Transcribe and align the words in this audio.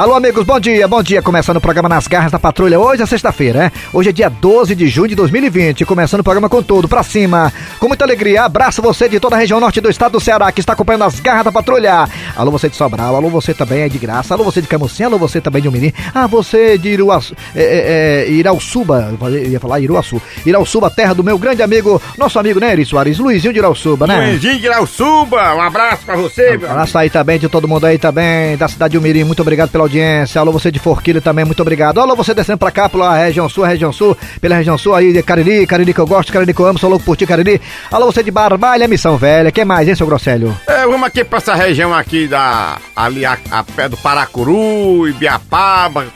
Alô, 0.00 0.14
amigos, 0.14 0.46
bom 0.46 0.58
dia, 0.58 0.88
bom 0.88 1.02
dia. 1.02 1.20
Começando 1.20 1.58
o 1.58 1.60
programa 1.60 1.86
Nas 1.86 2.08
Garras 2.08 2.32
da 2.32 2.38
Patrulha. 2.38 2.80
Hoje 2.80 3.02
é 3.02 3.06
sexta-feira, 3.06 3.58
né? 3.58 3.72
Hoje 3.92 4.08
é 4.08 4.12
dia 4.12 4.30
12 4.30 4.74
de 4.74 4.88
junho 4.88 5.08
de 5.08 5.14
2020. 5.14 5.84
Começando 5.84 6.20
o 6.20 6.24
programa 6.24 6.48
com 6.48 6.62
tudo, 6.62 6.88
pra 6.88 7.02
cima. 7.02 7.52
Com 7.78 7.86
muita 7.86 8.02
alegria, 8.02 8.44
abraço 8.44 8.80
você 8.80 9.10
de 9.10 9.20
toda 9.20 9.36
a 9.36 9.38
região 9.38 9.60
norte 9.60 9.78
do 9.78 9.90
estado 9.90 10.12
do 10.12 10.18
Ceará 10.20 10.50
que 10.52 10.60
está 10.60 10.72
acompanhando 10.72 11.04
as 11.04 11.20
Garras 11.20 11.44
da 11.44 11.52
Patrulha. 11.52 12.08
Alô, 12.34 12.50
você 12.50 12.70
de 12.70 12.76
Sobral, 12.76 13.14
alô, 13.14 13.28
você 13.28 13.52
também 13.52 13.82
é 13.82 13.90
de 13.90 13.98
graça. 13.98 14.32
Alô, 14.32 14.42
você 14.42 14.62
de 14.62 14.68
Camusim, 14.68 15.02
alô, 15.02 15.18
você 15.18 15.38
também 15.38 15.60
de 15.60 15.68
Umirim. 15.68 15.92
Ah, 16.14 16.26
você 16.26 16.78
de 16.78 16.88
Iruaçu, 16.88 17.34
é, 17.54 17.62
é, 17.62 18.24
é, 18.26 18.30
Irauçuba, 18.30 19.14
eu 19.20 19.50
ia 19.50 19.60
falar 19.60 19.80
Iruaçu. 19.80 20.18
Irauçuba, 20.46 20.88
terra 20.88 21.12
do 21.12 21.22
meu 21.22 21.36
grande 21.36 21.62
amigo, 21.62 22.00
nosso 22.16 22.38
amigo, 22.38 22.58
né, 22.58 22.72
Eri 22.72 22.86
Soares? 22.86 23.18
Luizinho 23.18 23.52
de 23.52 23.58
Irauçuba, 23.58 24.06
né? 24.06 24.28
Luizinho 24.30 24.58
de 24.60 24.64
Irauçuba, 24.64 25.54
um 25.56 25.60
abraço 25.60 26.06
pra 26.06 26.16
você, 26.16 26.56
meu 26.56 26.70
Um 26.70 26.72
abraço 26.72 26.96
aí 26.96 27.10
também 27.10 27.38
de 27.38 27.50
todo 27.50 27.68
mundo 27.68 27.84
aí 27.84 27.98
também, 27.98 28.56
da 28.56 28.66
cidade 28.66 28.92
de 28.92 28.98
Umirim, 28.98 29.24
muito 29.24 29.42
obrigado 29.42 29.68
pela 29.68 29.89
audiência. 29.90 30.40
Alô, 30.40 30.52
você 30.52 30.70
de 30.70 30.78
Forquilha 30.78 31.20
também, 31.20 31.44
muito 31.44 31.60
obrigado. 31.60 32.00
Alô, 32.00 32.14
você 32.14 32.32
descendo 32.32 32.58
pra 32.58 32.70
cá, 32.70 32.88
pela 32.88 33.16
região 33.16 33.48
sul, 33.48 33.64
região 33.64 33.92
sul, 33.92 34.16
pela 34.40 34.54
região 34.54 34.78
sul 34.78 34.94
aí 34.94 35.12
de 35.12 35.22
Cariri, 35.22 35.66
Cariri 35.66 35.92
que 35.92 35.98
eu 35.98 36.06
gosto, 36.06 36.32
Cariri 36.32 36.54
que 36.54 36.60
eu 36.60 36.66
amo, 36.66 36.78
sou 36.78 36.88
louco 36.88 37.04
por 37.04 37.16
ti, 37.16 37.26
Cariri. 37.26 37.60
Alô, 37.90 38.06
você 38.06 38.22
de 38.22 38.30
Barbalha, 38.30 38.86
Missão 38.86 39.16
Velha, 39.16 39.50
que 39.50 39.64
mais, 39.64 39.88
hein, 39.88 39.96
seu 39.96 40.06
Grosselho? 40.06 40.56
É, 40.66 40.86
vamos 40.86 41.02
aqui 41.02 41.24
pra 41.24 41.38
essa 41.38 41.54
região 41.54 41.92
aqui 41.92 42.28
da. 42.28 42.78
ali 42.94 43.26
a, 43.26 43.36
a 43.50 43.64
pé 43.64 43.88
do 43.88 43.96
Paracuru, 43.96 45.08
Ibiapaba, 45.08 46.06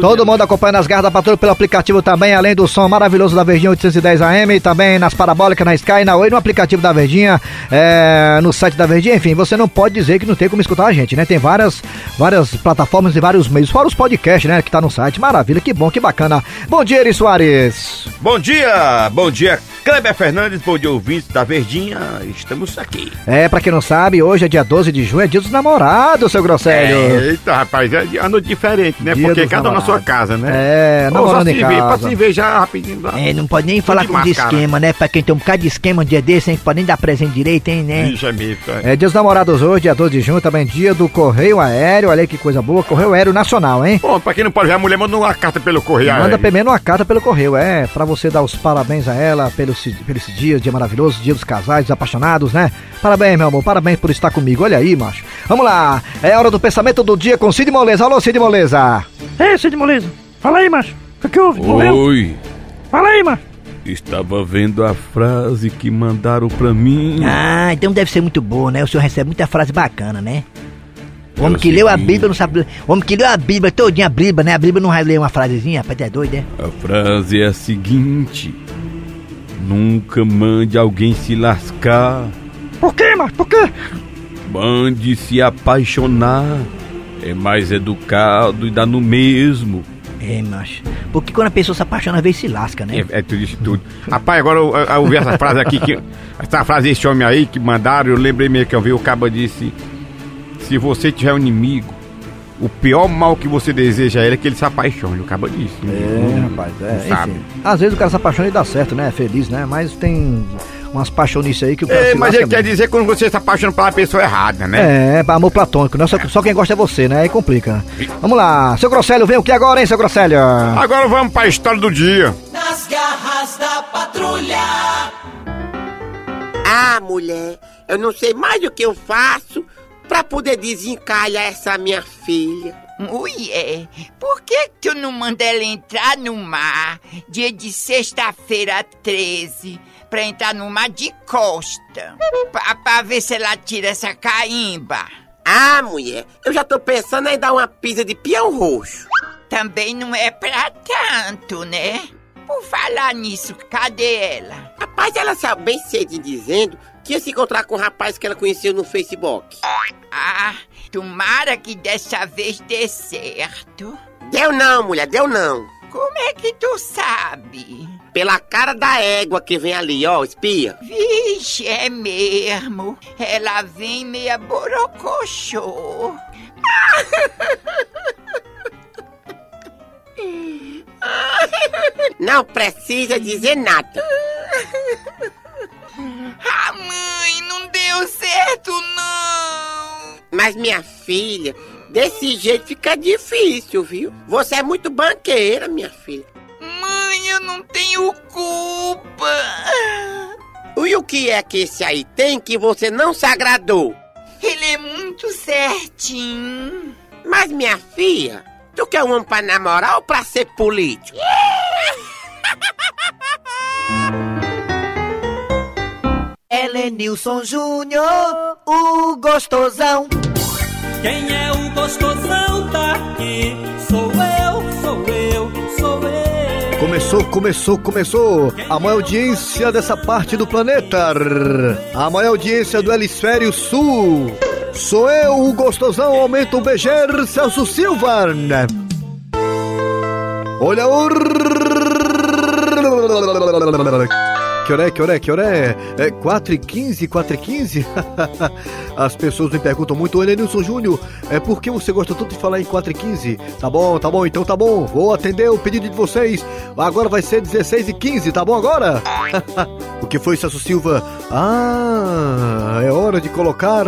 Todo 0.00 0.24
mundo 0.24 0.42
acompanhando 0.42 0.76
as 0.76 0.86
garras 0.86 1.04
da 1.04 1.10
patrulha 1.10 1.36
pelo 1.36 1.52
aplicativo 1.52 2.00
também, 2.00 2.34
além 2.34 2.54
do 2.54 2.66
som 2.66 2.88
maravilhoso 2.88 3.36
da 3.36 3.44
Verdinha 3.44 3.70
810 3.70 4.22
AM, 4.22 4.60
também 4.60 4.98
nas 4.98 5.12
parabólicas, 5.12 5.66
na 5.66 5.74
Sky, 5.74 6.04
na 6.04 6.16
Oi, 6.16 6.30
no 6.30 6.36
aplicativo 6.36 6.80
da 6.80 6.92
Verdinha, 6.92 7.40
é, 7.70 8.40
no 8.42 8.52
site 8.52 8.76
da 8.76 8.86
Verdinha, 8.86 9.16
enfim, 9.16 9.34
você 9.34 9.56
não 9.56 9.68
pode 9.68 9.94
dizer 9.94 10.18
que 10.18 10.26
não 10.26 10.34
tem 10.34 10.48
como 10.48 10.62
escutar 10.62 10.86
a 10.86 10.92
gente, 10.92 11.14
né? 11.14 11.26
Tem 11.26 11.38
várias, 11.38 11.82
várias 12.16 12.56
plataformas 12.56 13.14
e 13.18 13.20
vários 13.20 13.48
meios, 13.48 13.70
fora 13.70 13.86
os 13.88 13.94
podcasts, 13.94 14.48
né, 14.48 14.62
que 14.62 14.70
tá 14.70 14.80
no 14.80 14.90
site. 14.90 15.20
Maravilha, 15.20 15.60
que 15.60 15.72
bom, 15.72 15.90
que 15.90 16.00
bacana. 16.00 16.42
Bom 16.68 16.84
dia, 16.84 17.00
Eri 17.00 17.12
Soares. 17.12 18.06
Bom 18.20 18.38
dia, 18.38 19.10
bom 19.12 19.30
dia, 19.30 19.58
Kleber 19.84 20.14
Fernandes, 20.14 20.60
bom 20.62 20.78
dia, 20.78 20.90
ouvintes 20.90 21.28
da 21.28 21.44
Verdinha, 21.44 21.98
estamos 22.36 22.78
aqui. 22.78 23.12
É, 23.26 23.48
pra 23.48 23.60
quem 23.60 23.72
não 23.72 23.80
sabe, 23.80 24.22
hoje 24.22 24.44
é 24.44 24.48
dia 24.48 24.62
12 24.64 24.90
de 24.92 25.04
junho, 25.04 25.22
é 25.22 25.26
dia 25.26 25.40
dos 25.40 25.50
namorados, 25.50 26.30
seu 26.32 26.42
Grosselho. 26.42 26.96
É, 26.96 27.28
eita, 27.30 27.54
rapaz, 27.54 27.92
é 27.92 28.06
ano 28.20 28.40
diferente, 28.40 29.02
né? 29.02 29.14
Dia 29.14 29.26
Porque 29.26 29.46
cada 29.46 29.70
um 29.70 29.74
na 29.74 29.80
sua 29.80 29.98
namorados. 29.98 30.06
casa, 30.06 30.36
né? 30.36 30.50
É, 30.52 31.08
Ou 31.10 31.12
só 31.12 31.22
namorando 31.22 31.46
se 31.48 31.54
vê, 31.54 31.76
pra 31.76 31.98
se 31.98 32.14
ver 32.14 32.32
já 32.32 32.58
rapidinho 32.60 33.00
lá. 33.00 33.18
É, 33.18 33.32
não 33.32 33.46
pode 33.46 33.66
nem 33.66 33.80
falar 33.80 34.02
de 34.02 34.08
com 34.08 34.20
de 34.20 34.30
esquema, 34.30 34.80
né? 34.80 34.92
Pra 34.92 35.08
quem 35.08 35.22
tem 35.22 35.34
um 35.34 35.38
bocado 35.38 35.62
de 35.62 35.68
esquema 35.68 36.02
um 36.02 36.04
dia 36.04 36.20
desse, 36.20 36.50
hein? 36.50 36.60
Pode 36.62 36.76
nem 36.76 36.84
dar 36.84 36.96
presente 36.96 37.32
direito, 37.32 37.68
hein, 37.68 37.82
né? 37.82 38.04
Bicho, 38.04 38.26
é 38.26 38.32
mesmo, 38.32 38.58
é. 38.82 38.92
É 38.92 38.96
dia 38.96 39.08
dos 39.08 39.14
namorados 39.14 39.62
hoje, 39.62 39.82
dia 39.82 39.94
12 39.94 40.10
de 40.10 40.20
junho, 40.20 40.40
também 40.40 40.66
dia 40.66 40.92
do 40.92 41.08
Correio 41.08 41.60
Aéreo, 41.60 42.10
olha 42.10 42.22
aí 42.22 42.26
que 42.26 42.36
coisa 42.36 42.60
boa, 42.60 42.82
Correio 42.82 42.97
Aéreo 42.98 43.32
Nacional, 43.32 43.84
hein? 43.86 43.98
Bom, 44.02 44.18
pra 44.20 44.34
quem 44.34 44.44
não 44.44 44.50
pode 44.50 44.68
ver, 44.68 44.74
a 44.74 44.78
mulher 44.78 44.96
manda 44.96 45.16
uma 45.16 45.32
carta 45.34 45.58
pelo 45.60 45.80
correio. 45.82 46.12
Manda 46.12 46.24
aéreo. 46.24 46.38
primeiro 46.38 46.68
uma 46.70 46.78
carta 46.78 47.04
pelo 47.04 47.20
correio, 47.20 47.56
é, 47.56 47.86
pra 47.86 48.04
você 48.04 48.30
dar 48.30 48.42
os 48.42 48.54
parabéns 48.54 49.06
a 49.08 49.14
ela 49.14 49.50
pelo, 49.56 49.74
pelo 50.06 50.18
esse 50.18 50.32
dia, 50.32 50.58
dia 50.60 50.72
maravilhoso, 50.72 51.22
dia 51.22 51.34
dos 51.34 51.44
casais, 51.44 51.84
dos 51.84 51.90
apaixonados, 51.90 52.52
né? 52.52 52.70
Parabéns, 53.00 53.38
meu 53.38 53.48
amor, 53.48 53.62
parabéns 53.62 53.98
por 53.98 54.10
estar 54.10 54.30
comigo, 54.30 54.64
olha 54.64 54.78
aí, 54.78 54.96
macho. 54.96 55.24
Vamos 55.46 55.64
lá, 55.64 56.02
é 56.22 56.36
hora 56.36 56.50
do 56.50 56.58
pensamento 56.60 57.02
do 57.02 57.16
dia 57.16 57.38
com 57.38 57.50
Cid 57.52 57.70
Moleza. 57.70 58.04
Alô, 58.04 58.20
Cid 58.20 58.38
Moleza. 58.38 59.04
Ei, 59.38 59.56
Cid 59.58 59.76
Moleza, 59.76 60.08
fala 60.40 60.58
aí, 60.58 60.68
macho. 60.68 60.94
O 61.18 61.20
que, 61.22 61.28
que 61.28 61.40
houve? 61.40 61.60
Morreu? 61.60 61.94
Oi, 61.96 62.36
Fala 62.90 63.08
aí, 63.08 63.22
macho. 63.22 63.42
estava 63.84 64.44
vendo 64.44 64.84
a 64.84 64.94
frase 64.94 65.68
que 65.70 65.90
mandaram 65.90 66.48
pra 66.48 66.72
mim. 66.72 67.20
Ah, 67.24 67.72
então 67.72 67.92
deve 67.92 68.10
ser 68.10 68.20
muito 68.20 68.40
boa, 68.40 68.70
né? 68.70 68.82
O 68.82 68.86
senhor 68.86 69.02
recebe 69.02 69.28
muita 69.28 69.46
frase 69.46 69.72
bacana, 69.72 70.20
né? 70.22 70.44
O 71.38 71.44
homem 71.44 71.58
que 71.58 71.70
leu 71.70 71.88
a. 71.88 71.96
Bíblia 71.96 72.28
não 72.28 72.34
sabe. 72.34 72.66
O 72.86 72.92
homem 72.92 73.04
que 73.04 73.16
leu 73.16 73.28
a 73.28 73.36
Bíblia 73.36 73.70
todinha, 73.70 74.06
a 74.06 74.10
Bíblia, 74.10 74.44
né? 74.44 74.54
A 74.54 74.58
Bíblia 74.58 74.82
não 74.82 74.90
vai 74.90 75.04
ler 75.04 75.18
uma 75.18 75.28
frasezinha, 75.28 75.80
rapaz, 75.80 76.00
é 76.00 76.10
doido, 76.10 76.34
é? 76.34 76.44
A 76.58 76.68
frase 76.68 77.40
é 77.40 77.46
a 77.46 77.52
seguinte: 77.52 78.54
Nunca 79.66 80.24
mande 80.24 80.78
alguém 80.78 81.14
se 81.14 81.34
lascar, 81.34 82.26
Por 82.80 82.94
quê, 82.94 83.14
macho? 83.14 83.34
Por 83.34 83.46
quê? 83.46 83.70
mande 84.50 85.14
se 85.16 85.40
apaixonar. 85.42 86.58
É 87.22 87.34
mais 87.34 87.72
educado 87.72 88.66
e 88.66 88.70
dá 88.70 88.86
no 88.86 89.00
mesmo. 89.00 89.82
É, 90.20 90.40
macho. 90.42 90.82
Porque 91.12 91.32
quando 91.32 91.48
a 91.48 91.50
pessoa 91.50 91.74
se 91.74 91.82
apaixona, 91.82 92.18
às 92.18 92.24
vezes 92.24 92.40
se 92.40 92.48
lasca, 92.48 92.86
né? 92.86 93.04
É, 93.10 93.18
é 93.18 93.22
tudo 93.22 93.42
isso 93.42 93.56
tudo. 93.62 93.82
Rapaz, 94.10 94.38
agora 94.40 94.58
eu, 94.58 94.74
eu 94.74 95.00
ouvi 95.02 95.16
essa 95.16 95.36
frase 95.36 95.60
aqui, 95.60 95.78
que, 95.78 95.98
essa 96.38 96.64
frase 96.64 96.88
desse 96.88 97.06
homem 97.06 97.26
aí 97.26 97.46
que 97.46 97.58
mandaram, 97.58 98.10
eu 98.10 98.16
lembrei 98.16 98.48
meio 98.48 98.66
que 98.66 98.74
eu 98.74 98.80
vi, 98.80 98.92
o 98.92 98.98
cabo 98.98 99.28
disse: 99.28 99.72
Se 100.68 100.76
você 100.78 101.10
tiver 101.10 101.32
um 101.32 101.38
inimigo, 101.38 101.92
o 102.60 102.68
pior 102.68 103.08
mal 103.08 103.34
que 103.36 103.48
você 103.48 103.72
deseja 103.72 104.20
a 104.20 104.24
ele 104.24 104.34
é 104.34 104.36
que 104.36 104.46
ele 104.48 104.54
se 104.56 104.64
apaixone. 104.64 105.20
O 105.20 105.24
cabo 105.24 105.48
disse. 105.48 105.74
É, 105.86 106.40
rapaz, 106.40 106.72
é, 106.82 106.92
Não 106.92 107.08
sabe. 107.16 107.32
enfim. 107.32 107.42
Às 107.64 107.80
vezes 107.80 107.94
o 107.94 107.96
cara 107.96 108.10
se 108.10 108.16
apaixona 108.16 108.48
e 108.48 108.50
dá 108.50 108.64
certo, 108.64 108.94
né? 108.94 109.08
É 109.08 109.10
feliz, 109.10 109.48
né? 109.48 109.64
Mas 109.66 109.92
tem 109.92 110.46
umas 110.92 111.08
paixonices 111.08 111.62
aí 111.68 111.76
que 111.76 111.84
o 111.84 111.88
cara 111.88 112.00
É, 112.00 112.10
se 112.12 112.18
mas 112.18 112.34
ele 112.34 112.46
quer 112.46 112.62
dizer 112.62 112.88
quando 112.88 113.06
você 113.06 113.30
se 113.30 113.36
apaixona 113.36 113.72
pela 113.72 113.92
pessoa 113.92 114.22
errada, 114.22 114.66
né? 114.66 115.22
É, 115.26 115.32
amor 115.32 115.50
platônico, 115.50 115.96
né? 115.96 116.06
Só, 116.06 116.18
só 116.28 116.42
quem 116.42 116.52
gosta 116.52 116.74
é 116.74 116.76
você, 116.76 117.08
né? 117.08 117.20
Aí 117.22 117.28
complica. 117.28 117.82
Vamos 118.20 118.36
lá, 118.36 118.76
seu 118.76 118.90
Grosselho, 118.90 119.26
vem 119.26 119.38
o 119.38 119.42
que 119.42 119.52
agora, 119.52 119.80
hein, 119.80 119.86
seu 119.86 119.96
Grosselho? 119.96 120.38
Agora 120.38 121.06
vamos 121.08 121.32
pra 121.32 121.46
história 121.46 121.80
do 121.80 121.90
dia. 121.90 122.34
Nas 122.52 122.86
garras 122.88 123.56
da 123.58 123.82
patrulha. 123.84 124.58
Ah, 126.66 127.00
mulher, 127.00 127.58
eu 127.88 127.98
não 127.98 128.12
sei 128.12 128.34
mais 128.34 128.62
o 128.64 128.70
que 128.70 128.82
eu 128.84 128.94
faço 128.94 129.64
pra 130.08 130.24
poder 130.24 130.56
desencalhar 130.56 131.44
essa 131.44 131.76
minha 131.76 132.02
filha. 132.02 132.74
Mulher, 132.98 133.86
por 134.18 134.40
que 134.40 134.70
tu 134.80 134.94
não 134.94 135.12
manda 135.12 135.44
ela 135.44 135.62
entrar 135.62 136.16
no 136.16 136.34
mar 136.34 136.98
dia 137.28 137.52
de 137.52 137.72
sexta-feira 137.72 138.82
13 139.02 139.80
pra 140.10 140.22
entrar 140.22 140.54
no 140.54 140.68
mar 140.68 140.88
de 140.88 141.14
costa? 141.26 142.16
Pra, 142.50 142.74
pra 142.74 143.02
ver 143.02 143.20
se 143.20 143.34
ela 143.34 143.56
tira 143.56 143.88
essa 143.88 144.14
caimba. 144.14 145.06
Ah, 145.44 145.80
mulher, 145.82 146.26
eu 146.44 146.52
já 146.52 146.64
tô 146.64 146.80
pensando 146.80 147.28
em 147.28 147.38
dar 147.38 147.52
uma 147.52 147.68
pizza 147.68 148.04
de 148.04 148.14
peão 148.14 148.58
roxo. 148.58 149.06
Também 149.48 149.94
não 149.94 150.14
é 150.14 150.30
pra 150.30 150.70
tanto, 150.70 151.64
né? 151.64 152.08
Por 152.46 152.62
falar 152.64 153.14
nisso, 153.14 153.54
cadê 153.70 154.38
ela? 154.38 154.74
Rapaz, 154.78 155.14
ela 155.14 155.34
saiu 155.34 155.56
bem 155.56 155.78
cedinho 155.80 156.22
dizendo 156.22 156.78
que 157.08 157.14
ia 157.14 157.20
se 157.20 157.30
encontrar 157.30 157.64
com 157.64 157.74
um 157.74 157.78
rapaz 157.78 158.18
que 158.18 158.26
ela 158.26 158.36
conheceu 158.36 158.74
no 158.74 158.84
Facebook. 158.84 159.56
Ah, 160.12 160.54
tomara 160.92 161.56
que 161.56 161.74
dessa 161.74 162.26
vez 162.26 162.60
dê 162.60 162.86
certo. 162.86 163.98
Deu 164.30 164.52
não, 164.52 164.82
mulher, 164.82 165.06
deu 165.06 165.26
não. 165.26 165.66
Como 165.90 166.18
é 166.18 166.34
que 166.34 166.52
tu 166.52 166.78
sabe? 166.78 167.88
Pela 168.12 168.38
cara 168.38 168.74
da 168.74 169.00
égua 169.00 169.40
que 169.40 169.58
vem 169.58 169.72
ali, 169.72 170.04
ó, 170.04 170.22
espia. 170.22 170.78
Vixe, 170.82 171.66
é 171.66 171.88
mesmo. 171.88 172.98
Ela 173.18 173.62
vem 173.62 174.04
meia 174.04 174.36
borocochô. 174.36 176.14
Não 182.20 182.44
precisa 182.44 183.18
dizer 183.18 183.54
nada. 183.54 184.04
Ah, 185.98 186.72
mãe, 186.72 187.48
não 187.48 187.66
deu 187.68 188.08
certo, 188.08 188.70
não. 188.70 190.18
Mas 190.30 190.54
minha 190.54 190.82
filha, 190.82 191.54
desse 191.90 192.36
jeito 192.36 192.66
fica 192.66 192.96
difícil, 192.96 193.82
viu? 193.82 194.12
Você 194.28 194.56
é 194.56 194.62
muito 194.62 194.90
banqueira, 194.90 195.66
minha 195.66 195.90
filha. 195.90 196.24
Mãe, 196.60 197.28
eu 197.28 197.40
não 197.40 197.62
tenho 197.62 198.12
culpa. 198.32 199.34
E 200.86 200.96
o 200.96 201.02
que 201.02 201.28
é 201.28 201.42
que 201.42 201.62
esse 201.62 201.84
aí 201.84 202.04
tem 202.16 202.40
que 202.40 202.56
você 202.56 202.90
não 202.90 203.12
se 203.12 203.26
agradou? 203.26 203.94
Ele 204.42 204.64
é 204.64 204.78
muito 204.78 205.30
certinho. 205.32 206.96
Mas 207.26 207.50
minha 207.50 207.76
filha, 207.76 208.42
tu 208.74 208.86
quer 208.86 209.04
um 209.04 209.12
homem 209.12 209.24
pra 209.24 209.42
namorar 209.42 209.96
ou 209.96 210.02
pra 210.02 210.24
ser 210.24 210.46
político? 210.56 211.18
Helenilson 216.78 217.42
Júnior, 217.42 218.56
o 218.64 219.16
gostosão. 219.16 220.06
Quem 221.02 221.28
é 221.34 221.50
o 221.50 221.70
gostosão 221.74 222.70
daqui? 222.70 223.56
Sou 223.90 224.12
eu, 224.12 224.62
sou 224.80 225.04
eu, 225.08 225.50
sou 225.76 226.00
eu. 226.08 226.78
Começou, 226.78 227.24
começou, 227.24 227.78
começou 227.78 228.54
a 228.70 228.78
maior 228.78 228.94
audiência 228.94 229.72
dessa 229.72 229.96
parte 229.96 230.36
do 230.36 230.46
planeta. 230.46 231.12
A 231.94 232.08
maior 232.10 232.28
audiência 232.28 232.80
do 232.80 232.92
Hemisfério 232.92 233.52
Sul. 233.52 234.32
Sou 234.72 235.10
eu, 235.10 235.46
o 235.46 235.52
gostosão, 235.54 236.14
aumenta 236.14 236.56
o 236.56 236.60
BG 236.60 237.26
Celso 237.26 237.66
Silva. 237.66 238.26
Olha 240.60 240.86
o... 240.86 241.08
que 244.68 244.72
hora 244.74 244.86
é, 244.86 244.90
que 244.90 245.00
hora 245.00 245.16
é, 245.16 245.18
que 245.18 245.30
hora 245.30 245.56
é? 245.56 245.76
É 245.96 246.10
4 246.10 246.52
e 246.52 246.58
15, 246.58 247.08
4 247.08 247.34
e 247.34 247.38
15? 247.38 247.86
As 248.98 249.16
pessoas 249.16 249.50
me 249.50 249.58
perguntam 249.58 249.96
muito, 249.96 250.18
Oi, 250.18 250.36
Nilson 250.36 250.62
Júnior, 250.62 251.00
é 251.30 251.40
por 251.40 251.62
que 251.62 251.70
você 251.70 251.90
gosta 251.90 252.14
tanto 252.14 252.34
de 252.34 252.38
falar 252.38 252.60
em 252.60 252.64
4 252.64 252.90
e 252.90 252.94
15? 252.94 253.40
Tá 253.58 253.70
bom, 253.70 253.98
tá 253.98 254.10
bom, 254.10 254.26
então 254.26 254.44
tá 254.44 254.54
bom, 254.54 254.84
vou 254.84 255.14
atender 255.14 255.48
o 255.48 255.58
pedido 255.58 255.88
de 255.88 255.96
vocês. 255.96 256.44
Agora 256.76 257.08
vai 257.08 257.22
ser 257.22 257.40
16 257.40 257.88
e 257.88 257.94
15, 257.94 258.30
tá 258.30 258.44
bom 258.44 258.54
agora? 258.54 259.02
o 260.02 260.06
que 260.06 260.18
foi, 260.18 260.36
Celso 260.36 260.58
Silva? 260.58 261.02
Ah, 261.30 262.82
é 262.84 262.92
hora 262.92 263.22
de 263.22 263.30
colocar 263.30 263.86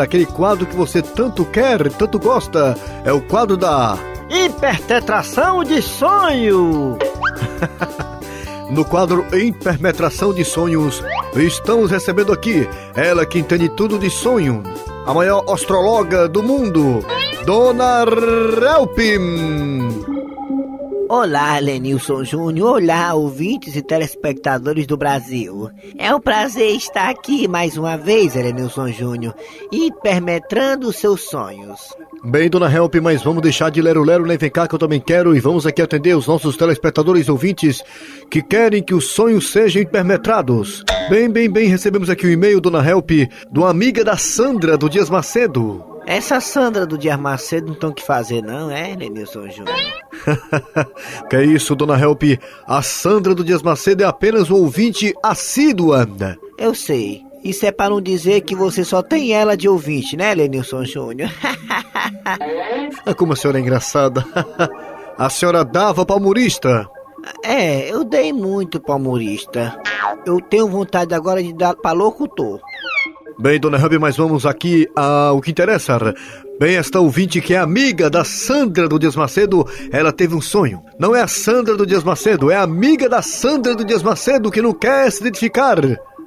aquele 0.00 0.24
quadro 0.24 0.64
que 0.64 0.74
você 0.74 1.02
tanto 1.02 1.44
quer, 1.44 1.92
tanto 1.92 2.18
gosta. 2.18 2.74
É 3.04 3.12
o 3.12 3.20
quadro 3.20 3.58
da... 3.58 3.98
Hipertetração 4.30 5.62
de 5.62 5.82
sonho. 5.82 6.96
No 8.70 8.84
quadro 8.84 9.26
Impermetração 9.36 10.32
de 10.32 10.44
Sonhos, 10.44 11.02
estamos 11.36 11.90
recebendo 11.90 12.32
aqui 12.32 12.68
ela 12.94 13.26
que 13.26 13.38
entende 13.38 13.68
tudo 13.68 13.98
de 13.98 14.10
sonho, 14.10 14.62
a 15.06 15.12
maior 15.12 15.44
astróloga 15.48 16.28
do 16.28 16.42
mundo, 16.42 17.04
Dona 17.44 18.04
Relpin. 18.04 20.13
Olá, 21.16 21.60
Lenilson 21.60 22.24
Júnior. 22.24 22.82
Olá, 22.82 23.14
ouvintes 23.14 23.76
e 23.76 23.82
telespectadores 23.82 24.84
do 24.84 24.96
Brasil. 24.96 25.70
É 25.96 26.12
um 26.12 26.20
prazer 26.20 26.74
estar 26.74 27.08
aqui 27.08 27.46
mais 27.46 27.76
uma 27.76 27.96
vez, 27.96 28.34
Lenilson 28.34 28.88
Júnior, 28.88 29.32
hipermetrando 29.70 30.92
seus 30.92 31.20
sonhos. 31.20 31.94
Bem, 32.24 32.50
Dona 32.50 32.68
Help, 32.68 32.96
mas 32.96 33.22
vamos 33.22 33.42
deixar 33.44 33.70
de 33.70 33.80
lero-lero, 33.80 34.26
nem 34.26 34.36
vem 34.36 34.50
cá 34.50 34.66
que 34.66 34.74
eu 34.74 34.78
também 34.78 35.00
quero 35.00 35.36
e 35.36 35.38
vamos 35.38 35.68
aqui 35.68 35.80
atender 35.80 36.16
os 36.16 36.26
nossos 36.26 36.56
telespectadores 36.56 37.28
ouvintes 37.28 37.80
que 38.28 38.42
querem 38.42 38.82
que 38.82 38.92
os 38.92 39.10
sonhos 39.10 39.52
sejam 39.52 39.82
hipermetrados. 39.82 40.82
Bem, 41.08 41.30
bem, 41.30 41.48
bem, 41.48 41.68
recebemos 41.68 42.10
aqui 42.10 42.26
o 42.26 42.30
e-mail, 42.30 42.60
Dona 42.60 42.84
Help, 42.84 43.10
uma 43.54 43.70
amiga 43.70 44.02
da 44.02 44.16
Sandra, 44.16 44.76
do 44.76 44.90
Dias 44.90 45.08
Macedo. 45.08 45.93
Essa 46.06 46.38
Sandra 46.40 46.86
do 46.86 46.98
Dias 46.98 47.18
Macedo 47.18 47.68
não 47.68 47.74
tem 47.74 47.88
o 47.90 47.94
que 47.94 48.02
fazer, 48.06 48.42
não, 48.42 48.70
é, 48.70 48.94
Lenilson 48.94 49.48
Júnior? 49.48 49.76
que 51.30 51.36
é 51.36 51.44
isso, 51.44 51.74
Dona 51.74 51.98
Help? 51.98 52.22
A 52.66 52.82
Sandra 52.82 53.34
do 53.34 53.42
Dias 53.42 53.62
Macedo 53.62 54.02
é 54.02 54.06
apenas 54.06 54.50
um 54.50 54.56
ouvinte 54.56 55.14
assídua. 55.22 56.06
Eu 56.58 56.74
sei. 56.74 57.22
Isso 57.42 57.66
é 57.66 57.72
para 57.72 57.90
não 57.90 58.00
dizer 58.00 58.40
que 58.42 58.54
você 58.54 58.84
só 58.84 59.02
tem 59.02 59.32
ela 59.32 59.56
de 59.56 59.68
ouvinte, 59.68 60.16
né, 60.16 60.34
Lenilson 60.34 60.84
Júnior? 60.84 61.30
Ah, 63.06 63.14
Como 63.14 63.32
a 63.32 63.36
senhora 63.36 63.58
é 63.58 63.60
engraçada. 63.60 64.24
A 65.18 65.28
senhora 65.28 65.64
dava 65.64 66.04
palmurista. 66.06 66.88
é, 67.42 67.90
eu 67.90 68.02
dei 68.04 68.32
muito 68.32 68.80
pra 68.80 68.94
humorista. 68.96 69.78
Eu 70.26 70.40
tenho 70.40 70.68
vontade 70.68 71.14
agora 71.14 71.42
de 71.42 71.52
dar 71.52 71.74
pra 71.74 71.92
locutor. 71.92 72.60
Bem, 73.38 73.58
Dona 73.58 73.78
Help, 73.78 73.94
mas 74.00 74.16
vamos 74.16 74.46
aqui 74.46 74.88
ao 74.94 75.40
que 75.40 75.50
interessa. 75.50 76.14
Bem, 76.58 76.76
esta 76.76 77.00
ouvinte 77.00 77.40
que 77.40 77.54
é 77.54 77.58
amiga 77.58 78.08
da 78.08 78.24
Sandra 78.24 78.88
do 78.88 78.98
Dias 78.98 79.16
Macedo, 79.16 79.66
ela 79.90 80.12
teve 80.12 80.34
um 80.34 80.40
sonho. 80.40 80.80
Não 80.98 81.14
é 81.16 81.20
a 81.20 81.26
Sandra 81.26 81.76
do 81.76 81.84
Dias 81.84 82.04
Macedo, 82.04 82.50
é 82.50 82.56
a 82.56 82.62
amiga 82.62 83.08
da 83.08 83.22
Sandra 83.22 83.74
do 83.74 83.84
Dias 83.84 84.02
Macedo 84.02 84.50
que 84.50 84.62
não 84.62 84.72
quer 84.72 85.10
se 85.10 85.20
identificar. 85.20 85.78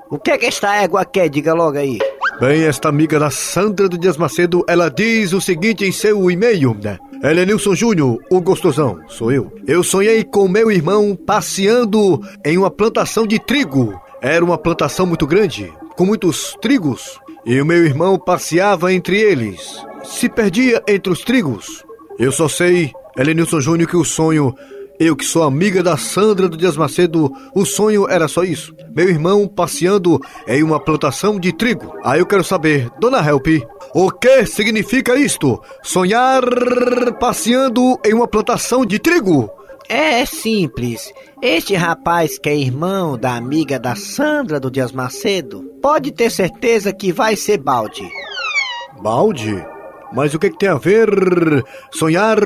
O 0.10 0.20
que 0.20 0.32
é 0.32 0.38
que 0.38 0.46
esta 0.46 0.76
égua 0.76 1.06
quer? 1.06 1.30
Diga 1.30 1.54
logo 1.54 1.78
aí. 1.78 1.98
Bem, 2.40 2.64
esta 2.64 2.90
amiga 2.90 3.18
da 3.18 3.30
Sandra 3.30 3.88
do 3.88 3.98
Dias 3.98 4.18
Macedo, 4.18 4.64
ela 4.68 4.90
diz 4.90 5.34
o 5.34 5.42
seguinte 5.42 5.86
em 5.86 5.92
seu 5.92 6.30
e-mail, 6.30 6.76
né? 6.82 7.00
Ela 7.24 7.40
é 7.40 7.46
Nilson 7.46 7.74
Júnior, 7.74 8.20
o 8.30 8.42
gostosão, 8.42 9.00
sou 9.08 9.32
eu. 9.32 9.52
Eu 9.66 9.82
sonhei 9.82 10.24
com 10.24 10.48
meu 10.48 10.70
irmão 10.70 11.16
passeando 11.16 12.22
em 12.46 12.58
uma 12.58 12.70
plantação 12.70 13.26
de 13.26 13.40
trigo. 13.40 14.00
Era 14.22 14.46
uma 14.46 14.58
plantação 14.58 15.06
muito 15.06 15.26
grande, 15.26 15.72
com 15.98 16.06
muitos 16.06 16.56
trigos, 16.62 17.20
e 17.44 17.60
o 17.60 17.66
meu 17.66 17.84
irmão 17.84 18.18
passeava 18.20 18.94
entre 18.94 19.20
eles. 19.20 19.84
Se 20.04 20.30
perdia 20.30 20.82
entre 20.88 21.12
os 21.12 21.22
trigos. 21.24 21.84
Eu 22.20 22.32
só 22.32 22.48
sei, 22.48 22.94
Elenilson 23.18 23.60
Júnior, 23.60 23.90
que 23.90 23.98
o 23.98 24.06
sonho 24.06 24.56
eu 25.00 25.16
que 25.16 25.24
sou 25.24 25.44
amiga 25.44 25.84
da 25.84 25.96
Sandra 25.96 26.50
do 26.50 26.58
Dias 26.58 26.76
Macedo, 26.76 27.32
o 27.54 27.66
sonho 27.66 28.10
era 28.10 28.28
só 28.28 28.44
isso. 28.44 28.74
Meu 28.96 29.08
irmão 29.08 29.48
passeando 29.48 30.20
em 30.48 30.64
uma 30.64 30.80
plantação 30.80 31.40
de 31.40 31.54
trigo. 31.54 31.94
Aí 32.04 32.20
eu 32.20 32.26
quero 32.26 32.44
saber, 32.44 32.90
Dona 33.00 33.24
Help, 33.24 33.46
o 33.94 34.10
que 34.10 34.44
significa 34.48 35.16
isto? 35.16 35.62
Sonhar 35.84 36.42
passeando 37.20 38.00
em 38.04 38.16
uma 38.16 38.28
plantação 38.28 38.84
de 38.84 38.98
trigo? 38.98 39.48
É 39.90 40.26
simples. 40.26 41.14
Este 41.42 41.74
rapaz 41.76 42.38
que 42.38 42.50
é 42.50 42.56
irmão 42.56 43.18
da 43.18 43.36
amiga 43.36 43.80
da 43.80 43.96
Sandra 43.96 44.60
do 44.60 44.70
Dias 44.70 44.92
Macedo, 44.92 45.64
pode 45.82 46.12
ter 46.12 46.30
certeza 46.30 46.92
que 46.92 47.14
vai 47.14 47.38
ser 47.38 47.58
balde. 47.58 48.08
Balde? 49.02 49.66
Mas 50.12 50.34
o 50.34 50.40
que, 50.40 50.50
que 50.50 50.58
tem 50.58 50.70
a 50.70 50.76
ver 50.76 51.10
sonhar 51.92 52.38